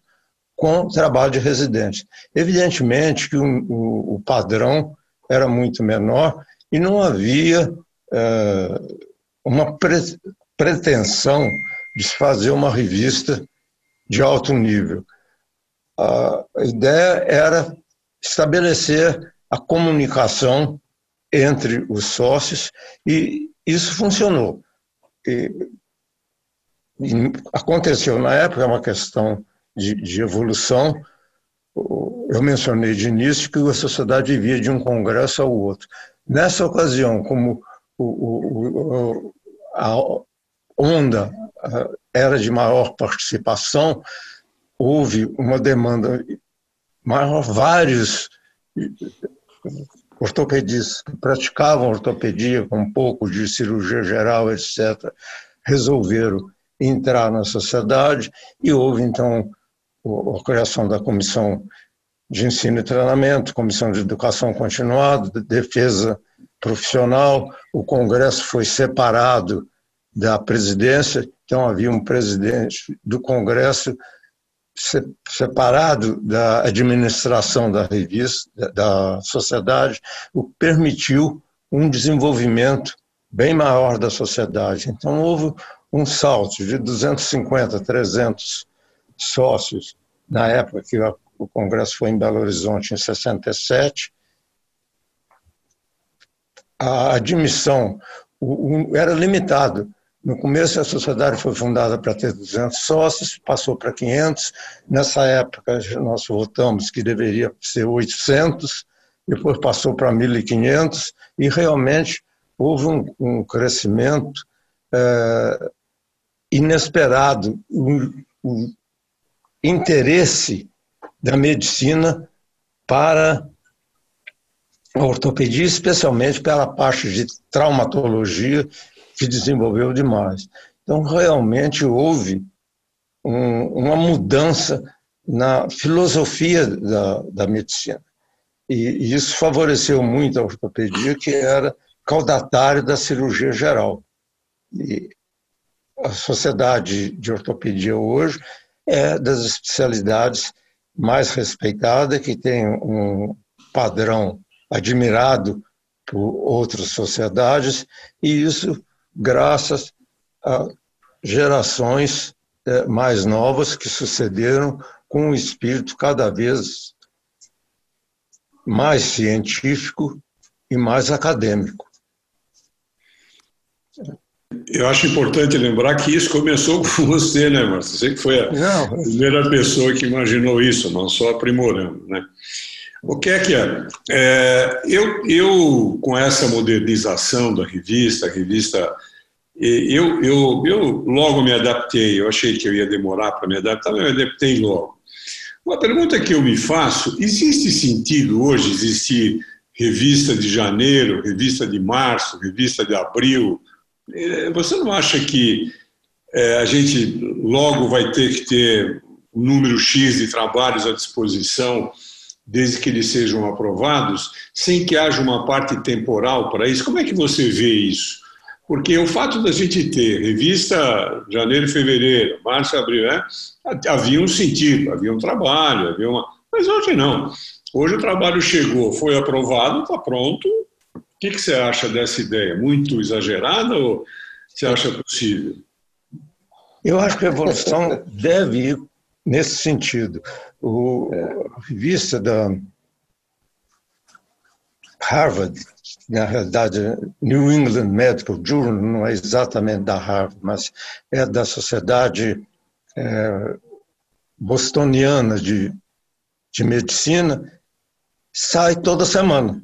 com 0.56 0.88
trabalho 0.88 1.32
de 1.32 1.39
residente. 1.39 2.08
Evidentemente 2.36 3.30
que 3.30 3.38
o, 3.38 3.43
o, 3.43 4.15
o 4.15 4.21
padrão 4.21 4.95
era 5.30 5.47
muito 5.47 5.84
menor 5.84 6.43
e 6.71 6.80
não 6.80 7.01
havia 7.01 7.71
é, 8.13 8.82
uma 9.43 9.77
pre, 9.77 9.97
pretensão 10.58 11.49
de 11.95 12.03
se 12.03 12.15
fazer 12.15 12.51
uma 12.51 12.73
revista 12.73 13.43
de 14.10 14.21
alto 14.21 14.53
nível. 14.53 15.06
A 15.97 16.45
ideia 16.63 17.25
era 17.27 17.75
estabelecer 18.21 19.34
a 19.49 19.58
comunicação 19.58 20.80
entre 21.32 21.86
os 21.89 22.06
sócios 22.06 22.71
e 23.06 23.49
isso 23.65 23.95
funcionou. 23.95 24.62
E 25.25 25.51
aconteceu 27.53 28.17
na 28.17 28.34
época, 28.34 28.63
é 28.63 28.65
uma 28.65 28.82
questão 28.82 29.45
de, 29.75 29.93
de, 29.95 30.21
evolução. 30.21 30.99
Eu 31.75 32.41
mencionei 32.41 32.93
de 32.95 33.10
início 33.10 33.51
que 33.51 33.60
a 33.60 33.73
sociedade 33.73 34.34
vivia 34.34 34.60
de 34.60 34.71
um 34.71 34.80
congresso 34.80 35.41
ao 35.41 35.51
outro. 35.51 35.88
Nessa 36.27 36.65
ocasião, 36.65 37.23
como 37.23 37.62
o, 37.97 38.06
o, 38.06 39.34
a 39.75 39.95
onda 40.77 41.32
era 42.13 42.39
de 42.39 42.49
maior 42.49 42.95
participação, 42.95 44.01
houve 44.77 45.25
uma 45.38 45.60
demanda 45.60 46.23
maior, 47.07 47.41
vários 47.41 48.29
ortopedistas 50.19 51.01
que 51.01 51.15
praticavam 51.15 51.89
ortopedia 51.89 52.67
com 52.67 52.81
um 52.81 52.91
pouco 52.91 53.31
de 53.31 53.47
cirurgia 53.47 54.03
geral, 54.03 54.51
etc., 54.51 55.09
resolveram 55.65 56.51
entrar 56.77 57.31
na 57.31 57.45
sociedade 57.45 58.29
e 58.61 58.73
houve 58.73 59.03
então 59.03 59.49
a 60.05 60.43
criação 60.43 60.85
da 60.85 60.99
comissão 60.99 61.63
de 62.29 62.45
ensino 62.45 62.79
e 62.79 62.83
treinamento, 62.83 63.53
comissão 63.53 63.89
de 63.89 64.01
educação 64.01 64.53
continuada, 64.53 65.29
de 65.29 65.47
defesa 65.47 66.19
profissional. 66.59 67.49
O 67.71 67.85
congresso 67.85 68.43
foi 68.43 68.65
separado 68.65 69.65
da 70.13 70.37
presidência, 70.37 71.27
então 71.45 71.69
havia 71.69 71.89
um 71.89 72.03
presidente 72.03 72.99
do 73.01 73.21
congresso 73.21 73.95
separado 75.27 76.21
da 76.21 76.61
administração 76.61 77.71
da 77.71 77.85
revista, 77.85 78.71
da 78.71 79.19
sociedade, 79.21 80.01
o 80.33 80.45
que 80.45 80.53
permitiu 80.59 81.41
um 81.71 81.89
desenvolvimento 81.89 82.95
bem 83.29 83.53
maior 83.53 83.97
da 83.97 84.09
sociedade. 84.09 84.89
Então 84.89 85.21
houve 85.21 85.53
um 85.91 86.05
salto 86.05 86.65
de 86.65 86.77
250, 86.77 87.79
300 87.79 88.65
sócios 89.15 89.95
na 90.29 90.47
época 90.47 90.83
que 90.87 90.99
o 91.37 91.47
congresso 91.47 91.97
foi 91.97 92.09
em 92.09 92.17
Belo 92.17 92.39
Horizonte 92.39 92.93
em 92.93 92.97
67. 92.97 94.11
A 96.79 97.15
admissão 97.15 97.99
era 98.93 99.13
limitado 99.13 99.91
no 100.23 100.38
começo, 100.38 100.80
a 100.80 100.84
sociedade 100.84 101.41
foi 101.41 101.53
fundada 101.53 101.97
para 101.97 102.13
ter 102.13 102.34
200 102.34 102.77
sócios, 102.77 103.39
passou 103.45 103.77
para 103.77 103.93
500. 103.93 104.53
Nessa 104.89 105.25
época, 105.25 105.80
nós 106.01 106.27
votamos 106.27 106.91
que 106.91 107.03
deveria 107.03 107.53
ser 107.62 107.86
800, 107.86 108.86
depois 109.27 109.58
passou 109.60 109.95
para 109.95 110.12
1.500, 110.12 111.13
e 111.38 111.49
realmente 111.49 112.23
houve 112.58 112.88
um, 112.88 113.06
um 113.19 113.43
crescimento 113.43 114.41
é, 114.93 115.71
inesperado, 116.51 117.60
o, 117.69 118.12
um 118.43 118.73
interesse 119.63 120.69
da 121.21 121.38
medicina 121.38 122.27
para 122.86 123.47
a 124.95 125.03
ortopedia, 125.03 125.65
especialmente 125.65 126.41
pela 126.41 126.67
parte 126.67 127.12
de 127.12 127.27
traumatologia 127.51 128.67
se 129.17 129.27
desenvolveu 129.27 129.93
demais. 129.93 130.47
Então, 130.84 131.01
realmente 131.01 131.84
houve 131.84 132.45
um, 133.23 133.65
uma 133.67 133.95
mudança 133.95 134.82
na 135.27 135.69
filosofia 135.69 136.65
da, 136.67 137.21
da 137.23 137.47
medicina. 137.47 138.01
E, 138.69 138.75
e, 138.75 139.13
isso 139.13 139.36
favoreceu 139.38 140.03
muito 140.03 140.39
a 140.39 140.43
ortopedia, 140.43 141.15
que 141.15 141.34
era 141.34 141.75
caudatária 142.06 142.82
da 142.82 142.95
cirurgia 142.95 143.51
geral. 143.51 144.03
E 144.73 145.10
a 145.99 146.10
sociedade 146.10 147.12
de 147.12 147.32
ortopedia 147.32 147.97
hoje 147.97 148.39
é 148.86 149.17
das 149.17 149.39
especialidades 149.39 150.53
mais 150.95 151.32
respeitadas, 151.32 152.19
que 152.19 152.38
tem 152.38 152.67
um 152.67 153.36
padrão 153.73 154.39
admirado 154.69 155.62
por 156.06 156.19
outras 156.19 156.89
sociedades, 156.91 157.86
e 158.23 158.41
isso 158.43 158.82
graças 159.17 159.91
a 160.45 160.67
gerações 161.23 162.34
é, 162.65 162.86
mais 162.86 163.25
novas 163.25 163.75
que 163.75 163.89
sucederam 163.89 164.80
com 165.10 165.30
um 165.30 165.34
espírito 165.34 165.97
cada 165.97 166.30
vez 166.30 166.93
mais 168.65 169.01
científico 169.01 170.21
e 170.69 170.77
mais 170.77 171.10
acadêmico. 171.10 171.88
Eu 174.67 174.88
acho 174.88 175.08
importante 175.08 175.58
lembrar 175.58 175.95
que 175.95 176.13
isso 176.13 176.30
começou 176.30 176.82
com 176.95 177.06
você, 177.06 177.49
né, 177.49 177.63
Márcio? 177.63 177.97
Você 177.97 178.10
que 178.12 178.17
foi 178.17 178.39
a 178.39 178.51
não. 178.51 179.03
primeira 179.03 179.49
pessoa 179.49 179.93
que 179.93 180.06
imaginou 180.06 180.62
isso, 180.62 180.91
não 180.91 181.08
só 181.10 181.32
aprimorando, 181.32 182.06
né? 182.08 182.23
O 183.03 183.19
que 183.19 183.29
é 183.29 183.39
que 183.39 183.53
é? 183.53 183.88
é 184.10 184.81
eu, 184.86 185.25
eu, 185.27 185.99
com 186.01 186.17
essa 186.17 186.47
modernização 186.47 187.53
da 187.53 187.65
revista, 187.65 188.27
a 188.27 188.31
revista 188.31 188.95
eu, 189.60 190.23
eu, 190.23 190.63
eu 190.67 190.83
logo 191.05 191.41
me 191.41 191.51
adaptei, 191.51 192.19
eu 192.19 192.27
achei 192.27 192.57
que 192.57 192.67
eu 192.67 192.75
ia 192.75 192.86
demorar 192.86 193.31
para 193.31 193.47
me 193.47 193.57
adaptar, 193.57 193.91
mas 193.91 194.01
eu 194.01 194.13
me 194.13 194.21
adaptei 194.21 194.60
logo. 194.60 194.97
Uma 195.65 195.79
pergunta 195.79 196.19
que 196.19 196.33
eu 196.33 196.41
me 196.41 196.55
faço: 196.55 197.17
existe 197.19 197.71
sentido 197.71 198.43
hoje 198.43 198.71
existir 198.71 199.39
revista 199.73 200.36
de 200.36 200.47
janeiro, 200.47 201.21
revista 201.21 201.65
de 201.65 201.79
março, 201.79 202.39
revista 202.39 202.86
de 202.86 202.95
abril? 202.95 203.60
É, 204.13 204.49
você 204.51 204.75
não 204.75 204.91
acha 204.91 205.19
que 205.19 205.73
é, 206.33 206.57
a 206.60 206.65
gente 206.65 207.19
logo 207.41 207.89
vai 207.89 208.12
ter 208.12 208.33
que 208.33 208.45
ter 208.45 209.03
um 209.33 209.41
número 209.41 209.77
X 209.77 210.17
de 210.17 210.27
trabalhos 210.27 210.86
à 210.86 210.93
disposição, 210.93 211.91
desde 212.47 212.79
que 212.79 212.89
eles 212.89 213.07
sejam 213.07 213.45
aprovados, 213.45 214.31
sem 214.53 214.86
que 214.86 214.95
haja 214.95 215.21
uma 215.21 215.45
parte 215.45 215.75
temporal 215.83 216.49
para 216.49 216.67
isso? 216.67 216.86
Como 216.86 216.97
é 216.97 217.03
que 217.03 217.13
você 217.13 217.49
vê 217.49 217.73
isso? 217.73 218.25
Porque 218.65 218.97
o 218.97 219.07
fato 219.07 219.43
da 219.43 219.51
gente 219.51 219.89
ter 219.89 220.21
revista 220.21 221.25
janeiro 221.29 221.67
fevereiro, 221.67 222.39
março 222.43 222.77
abril, 222.77 223.07
né, 223.07 223.23
havia 223.88 224.21
um 224.21 224.27
sentido, 224.27 224.93
havia 224.93 225.13
um 225.13 225.17
trabalho, 225.17 225.89
havia 225.89 226.10
uma. 226.10 226.25
Mas 226.51 226.67
hoje 226.67 226.95
não. 226.95 227.31
Hoje 227.73 227.95
o 227.95 227.99
trabalho 227.99 228.41
chegou, 228.41 228.93
foi 228.93 229.17
aprovado, 229.17 229.83
está 229.83 229.97
pronto. 229.97 230.47
O 230.95 231.19
que, 231.19 231.31
que 231.31 231.39
você 231.39 231.53
acha 231.53 231.89
dessa 231.89 232.21
ideia? 232.21 232.55
Muito 232.55 232.99
exagerada 232.99 233.75
ou 233.75 234.05
você 234.47 234.65
acha 234.65 234.91
possível? 234.91 235.55
Eu 236.83 236.99
acho 236.99 237.17
que 237.17 237.25
a 237.25 237.29
evolução 237.29 238.03
deve 238.07 238.69
ir 238.69 238.77
nesse 239.27 239.57
sentido. 239.57 240.23
O, 240.61 241.11
a 241.55 241.61
revista 241.67 242.19
da 242.19 242.49
Harvard 245.01 245.59
na 246.09 246.25
realidade, 246.25 246.79
New 247.21 247.51
England 247.51 247.89
Medical 247.89 248.39
Journal 248.43 248.81
não 248.81 249.05
é 249.05 249.11
exatamente 249.11 249.83
da 249.83 249.97
Harvard, 249.97 250.39
mas 250.41 250.71
é 251.11 251.25
da 251.25 251.43
Sociedade 251.43 252.47
é, 252.95 253.57
Bostoniana 254.37 255.37
de, 255.37 255.73
de 256.51 256.63
Medicina, 256.63 257.51
sai 258.33 258.75
toda 258.75 259.05
semana. 259.05 259.61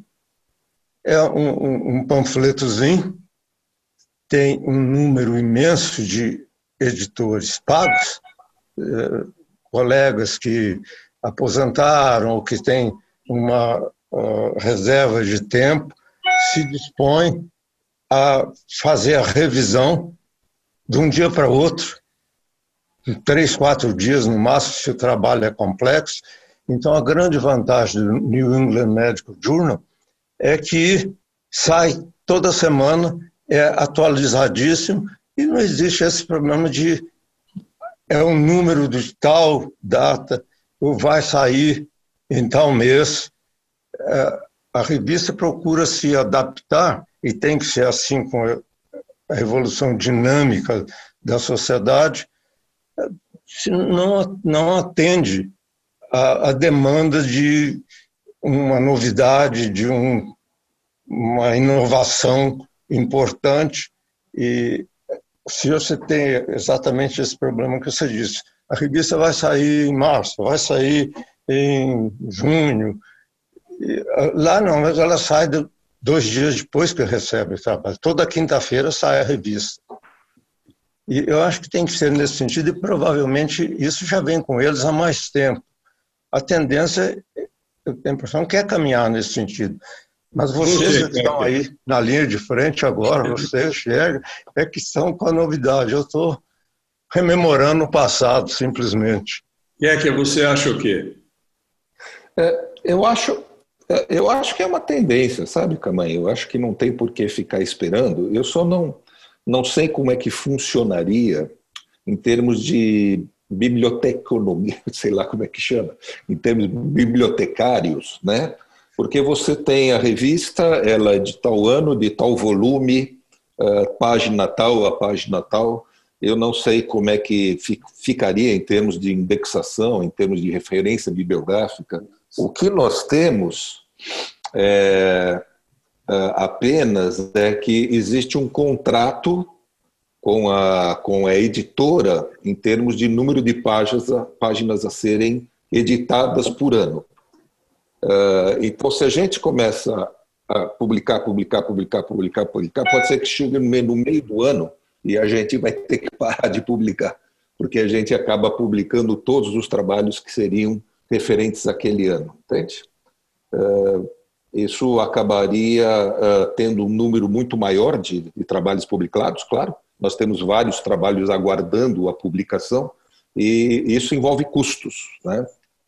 É 1.05 1.21
um, 1.21 1.63
um, 1.63 1.97
um 1.97 2.07
panfletozinho, 2.07 3.17
tem 4.27 4.59
um 4.59 4.79
número 4.79 5.37
imenso 5.37 6.03
de 6.03 6.45
editores 6.79 7.59
pagos, 7.59 8.19
é, 8.79 9.42
colegas 9.73 10.37
que 10.37 10.79
aposentaram 11.23 12.29
ou 12.29 12.43
que 12.43 12.61
têm 12.61 12.93
uma 13.27 13.79
uh, 14.11 14.59
reserva 14.59 15.25
de 15.25 15.41
tempo 15.41 15.91
se 16.53 16.63
dispõe 16.69 17.43
a 18.11 18.47
fazer 18.79 19.15
a 19.15 19.23
revisão 19.23 20.13
de 20.87 20.99
um 20.99 21.09
dia 21.09 21.31
para 21.31 21.49
outro, 21.49 21.97
em 23.07 23.15
três, 23.15 23.55
quatro 23.55 23.91
dias 23.95 24.27
no 24.27 24.37
máximo, 24.37 24.75
se 24.75 24.91
o 24.91 24.95
trabalho 24.95 25.45
é 25.45 25.51
complexo. 25.51 26.21
Então, 26.69 26.93
a 26.93 27.01
grande 27.01 27.39
vantagem 27.39 28.05
do 28.05 28.13
New 28.13 28.53
England 28.53 28.93
Medical 28.93 29.35
Journal 29.43 29.83
é 30.39 30.55
que 30.55 31.11
sai 31.51 31.95
toda 32.25 32.51
semana, 32.51 33.17
é 33.49 33.63
atualizadíssimo 33.63 35.09
e 35.35 35.45
não 35.45 35.57
existe 35.57 36.03
esse 36.03 36.25
problema 36.25 36.69
de 36.69 37.03
é 38.13 38.23
um 38.23 38.37
número 38.37 38.87
de 38.87 39.15
tal 39.15 39.71
data, 39.81 40.45
ou 40.79 40.95
vai 40.95 41.21
sair 41.21 41.87
em 42.29 42.47
tal 42.47 42.71
mês. 42.71 43.31
É, 43.99 44.39
a 44.73 44.81
revista 44.83 45.33
procura 45.33 45.85
se 45.85 46.15
adaptar, 46.15 47.05
e 47.23 47.33
tem 47.33 47.57
que 47.57 47.65
ser 47.65 47.87
assim 47.87 48.29
com 48.29 48.43
a 49.29 49.39
evolução 49.39 49.97
dinâmica 49.97 50.85
da 51.21 51.39
sociedade, 51.39 52.27
não, 53.67 54.39
não 54.43 54.77
atende 54.77 55.51
a 56.11 56.51
demanda 56.51 57.23
de 57.23 57.81
uma 58.41 58.79
novidade, 58.79 59.69
de 59.69 59.87
um, 59.87 60.31
uma 61.07 61.55
inovação 61.57 62.59
importante. 62.87 63.91
E 64.35 64.85
se 65.47 65.69
você 65.69 65.97
tem 65.97 66.45
exatamente 66.49 67.21
esse 67.21 67.37
problema 67.37 67.79
que 67.79 67.91
você 67.91 68.07
disse, 68.07 68.41
a 68.69 68.75
revista 68.75 69.17
vai 69.17 69.33
sair 69.33 69.87
em 69.87 69.95
março, 69.95 70.43
vai 70.43 70.57
sair 70.57 71.11
em 71.49 72.11
junho, 72.29 72.99
Lá 74.35 74.61
não, 74.61 74.81
mas 74.81 74.97
ela 74.97 75.17
sai 75.17 75.47
dois 76.01 76.23
dias 76.23 76.55
depois 76.55 76.93
que 76.93 77.03
recebe 77.03 77.55
o 77.55 77.61
trabalho. 77.61 77.97
Toda 77.99 78.27
quinta-feira 78.27 78.91
sai 78.91 79.21
a 79.21 79.23
revista. 79.23 79.81
E 81.07 81.25
eu 81.27 81.41
acho 81.41 81.61
que 81.61 81.69
tem 81.69 81.85
que 81.85 81.91
ser 81.91 82.11
nesse 82.11 82.35
sentido, 82.35 82.69
e 82.69 82.79
provavelmente 82.79 83.75
isso 83.77 84.05
já 84.05 84.21
vem 84.21 84.41
com 84.41 84.61
eles 84.61 84.85
há 84.85 84.91
mais 84.91 85.29
tempo. 85.29 85.63
A 86.31 86.39
tendência, 86.39 87.23
eu 87.85 87.93
tenho 87.95 88.15
a 88.15 88.17
impressão 88.17 88.45
que 88.45 88.55
é 88.55 88.63
caminhar 88.63 89.09
nesse 89.09 89.33
sentido. 89.33 89.77
Mas 90.33 90.51
vocês 90.51 91.07
que 91.07 91.17
estão 91.17 91.41
aí 91.41 91.71
na 91.85 91.99
linha 91.99 92.25
de 92.25 92.37
frente 92.37 92.85
agora, 92.85 93.29
vocês 93.29 93.69
enxergam, 93.69 94.21
é 94.55 94.65
que 94.65 94.79
estão 94.79 95.13
com 95.13 95.27
a 95.27 95.31
novidade. 95.31 95.93
Eu 95.93 96.01
estou 96.01 96.41
rememorando 97.11 97.83
o 97.83 97.91
passado, 97.91 98.49
simplesmente. 98.49 99.43
E 99.79 99.85
é 99.85 99.97
que 99.97 100.09
você 100.11 100.43
acha 100.43 100.71
o 100.71 100.79
quê? 100.79 101.17
É, 102.37 102.69
eu 102.83 103.05
acho 103.05 103.43
é, 103.89 104.07
eu 104.09 104.29
acho 104.29 104.55
que 104.55 104.63
é 104.63 104.65
uma 104.65 104.79
tendência, 104.79 105.45
sabe, 105.45 105.77
Camanho? 105.77 106.21
Eu 106.21 106.27
acho 106.27 106.47
que 106.47 106.57
não 106.57 106.73
tem 106.73 106.91
por 106.91 107.11
que 107.11 107.27
ficar 107.27 107.61
esperando. 107.61 108.33
Eu 108.33 108.43
só 108.43 108.65
não, 108.65 108.95
não 109.45 109.63
sei 109.63 109.87
como 109.87 110.11
é 110.11 110.15
que 110.15 110.29
funcionaria 110.29 111.51
em 112.05 112.15
termos 112.15 112.61
de 112.63 113.25
biblioteconomia, 113.49 114.81
sei 114.91 115.11
lá 115.11 115.25
como 115.25 115.43
é 115.43 115.47
que 115.47 115.61
chama, 115.61 115.95
em 116.27 116.35
termos 116.35 116.67
bibliotecários, 116.67 118.19
né? 118.23 118.55
Porque 119.03 119.21
você 119.21 119.53
tem 119.53 119.91
a 119.91 119.97
revista, 119.97 120.63
ela 120.63 121.13
é 121.13 121.19
de 121.19 121.37
tal 121.37 121.67
ano, 121.67 121.93
de 121.93 122.09
tal 122.09 122.37
volume, 122.37 123.19
página 123.99 124.47
tal 124.47 124.85
a 124.85 124.95
página 124.95 125.41
tal. 125.41 125.85
Eu 126.21 126.37
não 126.37 126.53
sei 126.53 126.81
como 126.81 127.09
é 127.09 127.17
que 127.17 127.59
ficaria 128.01 128.55
em 128.55 128.61
termos 128.61 128.97
de 128.97 129.11
indexação, 129.11 130.01
em 130.01 130.09
termos 130.09 130.41
de 130.41 130.49
referência 130.51 131.11
bibliográfica. 131.11 132.01
O 132.37 132.47
que 132.47 132.69
nós 132.69 133.03
temos 133.03 133.81
é, 134.55 135.43
apenas 136.07 137.29
é 137.35 137.53
que 137.55 137.89
existe 137.91 138.37
um 138.37 138.47
contrato 138.47 139.45
com 140.21 140.49
a, 140.49 140.95
com 140.95 141.27
a 141.27 141.35
editora 141.35 142.25
em 142.41 142.55
termos 142.55 142.95
de 142.95 143.09
número 143.09 143.41
de 143.41 143.53
páginas, 143.53 144.07
páginas 144.39 144.85
a 144.85 144.89
serem 144.89 145.45
editadas 145.69 146.49
por 146.49 146.73
ano. 146.73 147.03
Uh, 148.03 148.59
então, 148.61 148.91
se 148.91 149.05
a 149.05 149.09
gente 149.09 149.39
começa 149.39 150.09
a 150.47 150.65
publicar, 150.65 151.21
publicar, 151.21 151.61
publicar, 151.61 152.03
publicar, 152.03 152.45
publicar, 152.45 152.83
pode 152.83 153.07
ser 153.07 153.17
que 153.17 153.25
chegue 153.25 153.57
no 153.57 153.95
meio, 153.95 154.21
do 154.21 154.43
ano 154.43 154.69
e 155.05 155.17
a 155.17 155.25
gente 155.25 155.57
vai 155.57 155.71
ter 155.71 155.99
que 155.99 156.09
parar 156.17 156.49
de 156.49 156.61
publicar, 156.61 157.15
porque 157.57 157.79
a 157.79 157.87
gente 157.87 158.13
acaba 158.13 158.51
publicando 158.51 159.15
todos 159.15 159.55
os 159.55 159.69
trabalhos 159.69 160.19
que 160.19 160.31
seriam 160.31 160.83
referentes 161.09 161.65
àquele 161.65 162.07
ano, 162.07 162.37
entende? 162.43 162.83
Uh, 163.53 164.09
isso 164.53 164.99
acabaria 164.99 165.87
uh, 165.87 166.53
tendo 166.57 166.85
um 166.85 166.89
número 166.89 167.29
muito 167.29 167.55
maior 167.55 167.97
de, 167.97 168.31
de, 168.35 168.43
trabalhos 168.43 168.85
publicados, 168.85 169.43
claro. 169.45 169.73
Nós 169.99 170.15
temos 170.15 170.41
vários 170.41 170.81
trabalhos 170.81 171.29
aguardando 171.29 172.09
a 172.09 172.13
publicação 172.13 172.91
e 173.35 173.83
isso 173.87 174.13
envolve 174.13 174.43
custos, 174.43 175.17
né? 175.23 175.45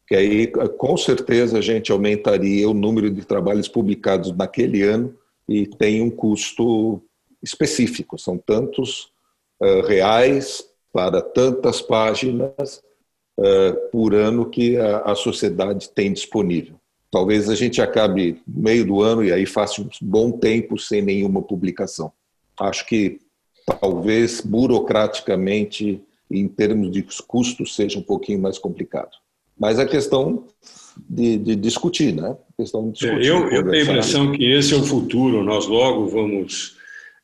Que 0.08 0.16
aí, 0.16 0.48
com 0.48 0.96
certeza, 0.96 1.58
a 1.58 1.62
gente 1.62 1.92
aumentaria 1.92 2.70
o 2.70 2.74
número 2.74 3.10
de 3.10 3.26
trabalhos 3.26 3.68
publicados 3.68 4.32
naquele 4.32 4.84
ano 4.84 5.16
e 5.50 5.66
tem 5.66 6.02
um 6.02 6.12
custo 6.12 7.02
específico. 7.42 8.18
São 8.18 8.38
tantos 8.38 9.12
uh, 9.60 9.82
reais 9.88 10.64
para 10.94 11.22
tantas 11.22 11.82
páginas 11.82 12.84
uh, 13.40 13.90
por 13.92 14.14
ano 14.14 14.50
que 14.50 14.78
a, 14.78 15.00
a 15.00 15.16
sociedade 15.16 15.90
tem 15.90 16.14
disponível. 16.14 16.76
Talvez 17.12 17.50
a 17.50 17.56
gente 17.56 17.82
acabe 17.82 18.42
no 18.48 18.62
meio 18.62 18.86
do 18.86 19.02
ano 19.02 19.24
e 19.24 19.32
aí 19.32 19.46
faça 19.46 19.82
um 19.82 19.90
bom 20.02 20.32
tempo 20.32 20.78
sem 20.78 21.02
nenhuma 21.02 21.42
publicação. 21.42 22.12
Acho 22.60 22.86
que 22.86 23.22
talvez 23.80 24.42
burocraticamente, 24.42 26.02
em 26.30 26.48
termos 26.48 26.92
de 26.92 27.04
custos, 27.26 27.76
seja 27.76 27.98
um 27.98 28.04
pouquinho 28.04 28.40
mais 28.40 28.58
complicado. 28.58 29.12
Mas 29.58 29.80
é 29.80 29.86
questão 29.86 30.48
de, 31.10 31.38
de 31.38 31.56
discutir, 31.56 32.14
né? 32.14 32.36
questão 32.58 32.86
de 32.86 32.94
discutir, 32.94 33.26
eu, 33.26 33.50
eu 33.50 33.70
tenho 33.70 33.84
a 33.84 33.92
impressão 33.92 34.32
que 34.32 34.52
esse 34.52 34.74
é 34.74 34.78
o 34.78 34.84
futuro. 34.84 35.44
Nós 35.44 35.68
logo 35.68 36.08
vamos 36.08 36.78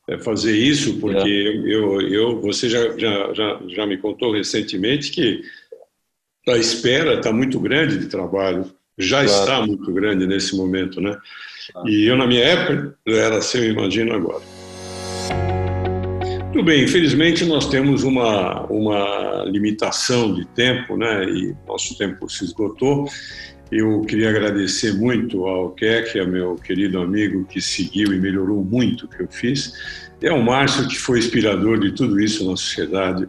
é, 0.08 0.18
fazer 0.18 0.56
isso, 0.56 0.98
porque 0.98 1.18
é. 1.18 1.74
eu, 1.74 2.00
eu, 2.00 2.40
você 2.40 2.68
já, 2.68 2.96
já, 2.98 3.32
já, 3.32 3.60
já 3.68 3.86
me 3.86 3.98
contou 3.98 4.32
recentemente 4.32 5.10
que 5.10 5.42
a 6.48 6.56
espera 6.56 7.14
está 7.14 7.32
muito 7.32 7.60
grande 7.60 7.98
de 7.98 8.06
trabalho 8.06 8.70
já 8.98 9.24
claro. 9.24 9.40
está 9.40 9.66
muito 9.66 9.92
grande 9.92 10.26
nesse 10.26 10.56
momento, 10.56 11.00
né? 11.00 11.16
E 11.86 12.06
eu, 12.06 12.16
na 12.16 12.26
minha 12.26 12.44
época, 12.44 12.98
era 13.06 13.38
assim, 13.38 13.58
eu 13.58 13.70
imagino 13.70 14.12
agora. 14.12 14.42
Tudo 16.62 16.70
bem, 16.70 16.84
infelizmente 16.84 17.44
nós 17.44 17.68
temos 17.68 18.04
uma, 18.04 18.62
uma 18.66 19.44
limitação 19.48 20.32
de 20.32 20.46
tempo, 20.46 20.96
né? 20.96 21.24
E 21.24 21.56
nosso 21.66 21.98
tempo 21.98 22.30
se 22.30 22.44
esgotou. 22.44 23.08
Eu 23.68 24.02
queria 24.02 24.30
agradecer 24.30 24.92
muito 24.92 25.44
ao 25.44 25.70
Keck, 25.70 26.16
ao 26.20 26.28
meu 26.28 26.54
querido 26.54 27.00
amigo 27.00 27.44
que 27.46 27.60
seguiu 27.60 28.14
e 28.14 28.20
melhorou 28.20 28.64
muito 28.64 29.06
o 29.06 29.08
que 29.08 29.24
eu 29.24 29.28
fiz. 29.28 29.72
É 30.20 30.32
o 30.32 30.40
Márcio 30.40 30.86
que 30.86 30.96
foi 30.96 31.18
inspirador 31.18 31.80
de 31.80 31.90
tudo 31.90 32.20
isso 32.20 32.48
na 32.48 32.56
sociedade 32.56 33.26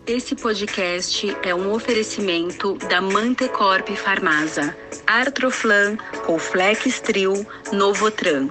Esse 0.08 0.36
podcast 0.36 1.38
é 1.44 1.54
um 1.54 1.72
oferecimento 1.72 2.80
da 2.90 3.00
Mantecorp 3.00 3.88
Farmasa, 3.90 4.76
Artroflan, 5.06 5.98
Colflex 6.26 7.00
Trio, 7.00 7.46
Novotran. 7.72 8.50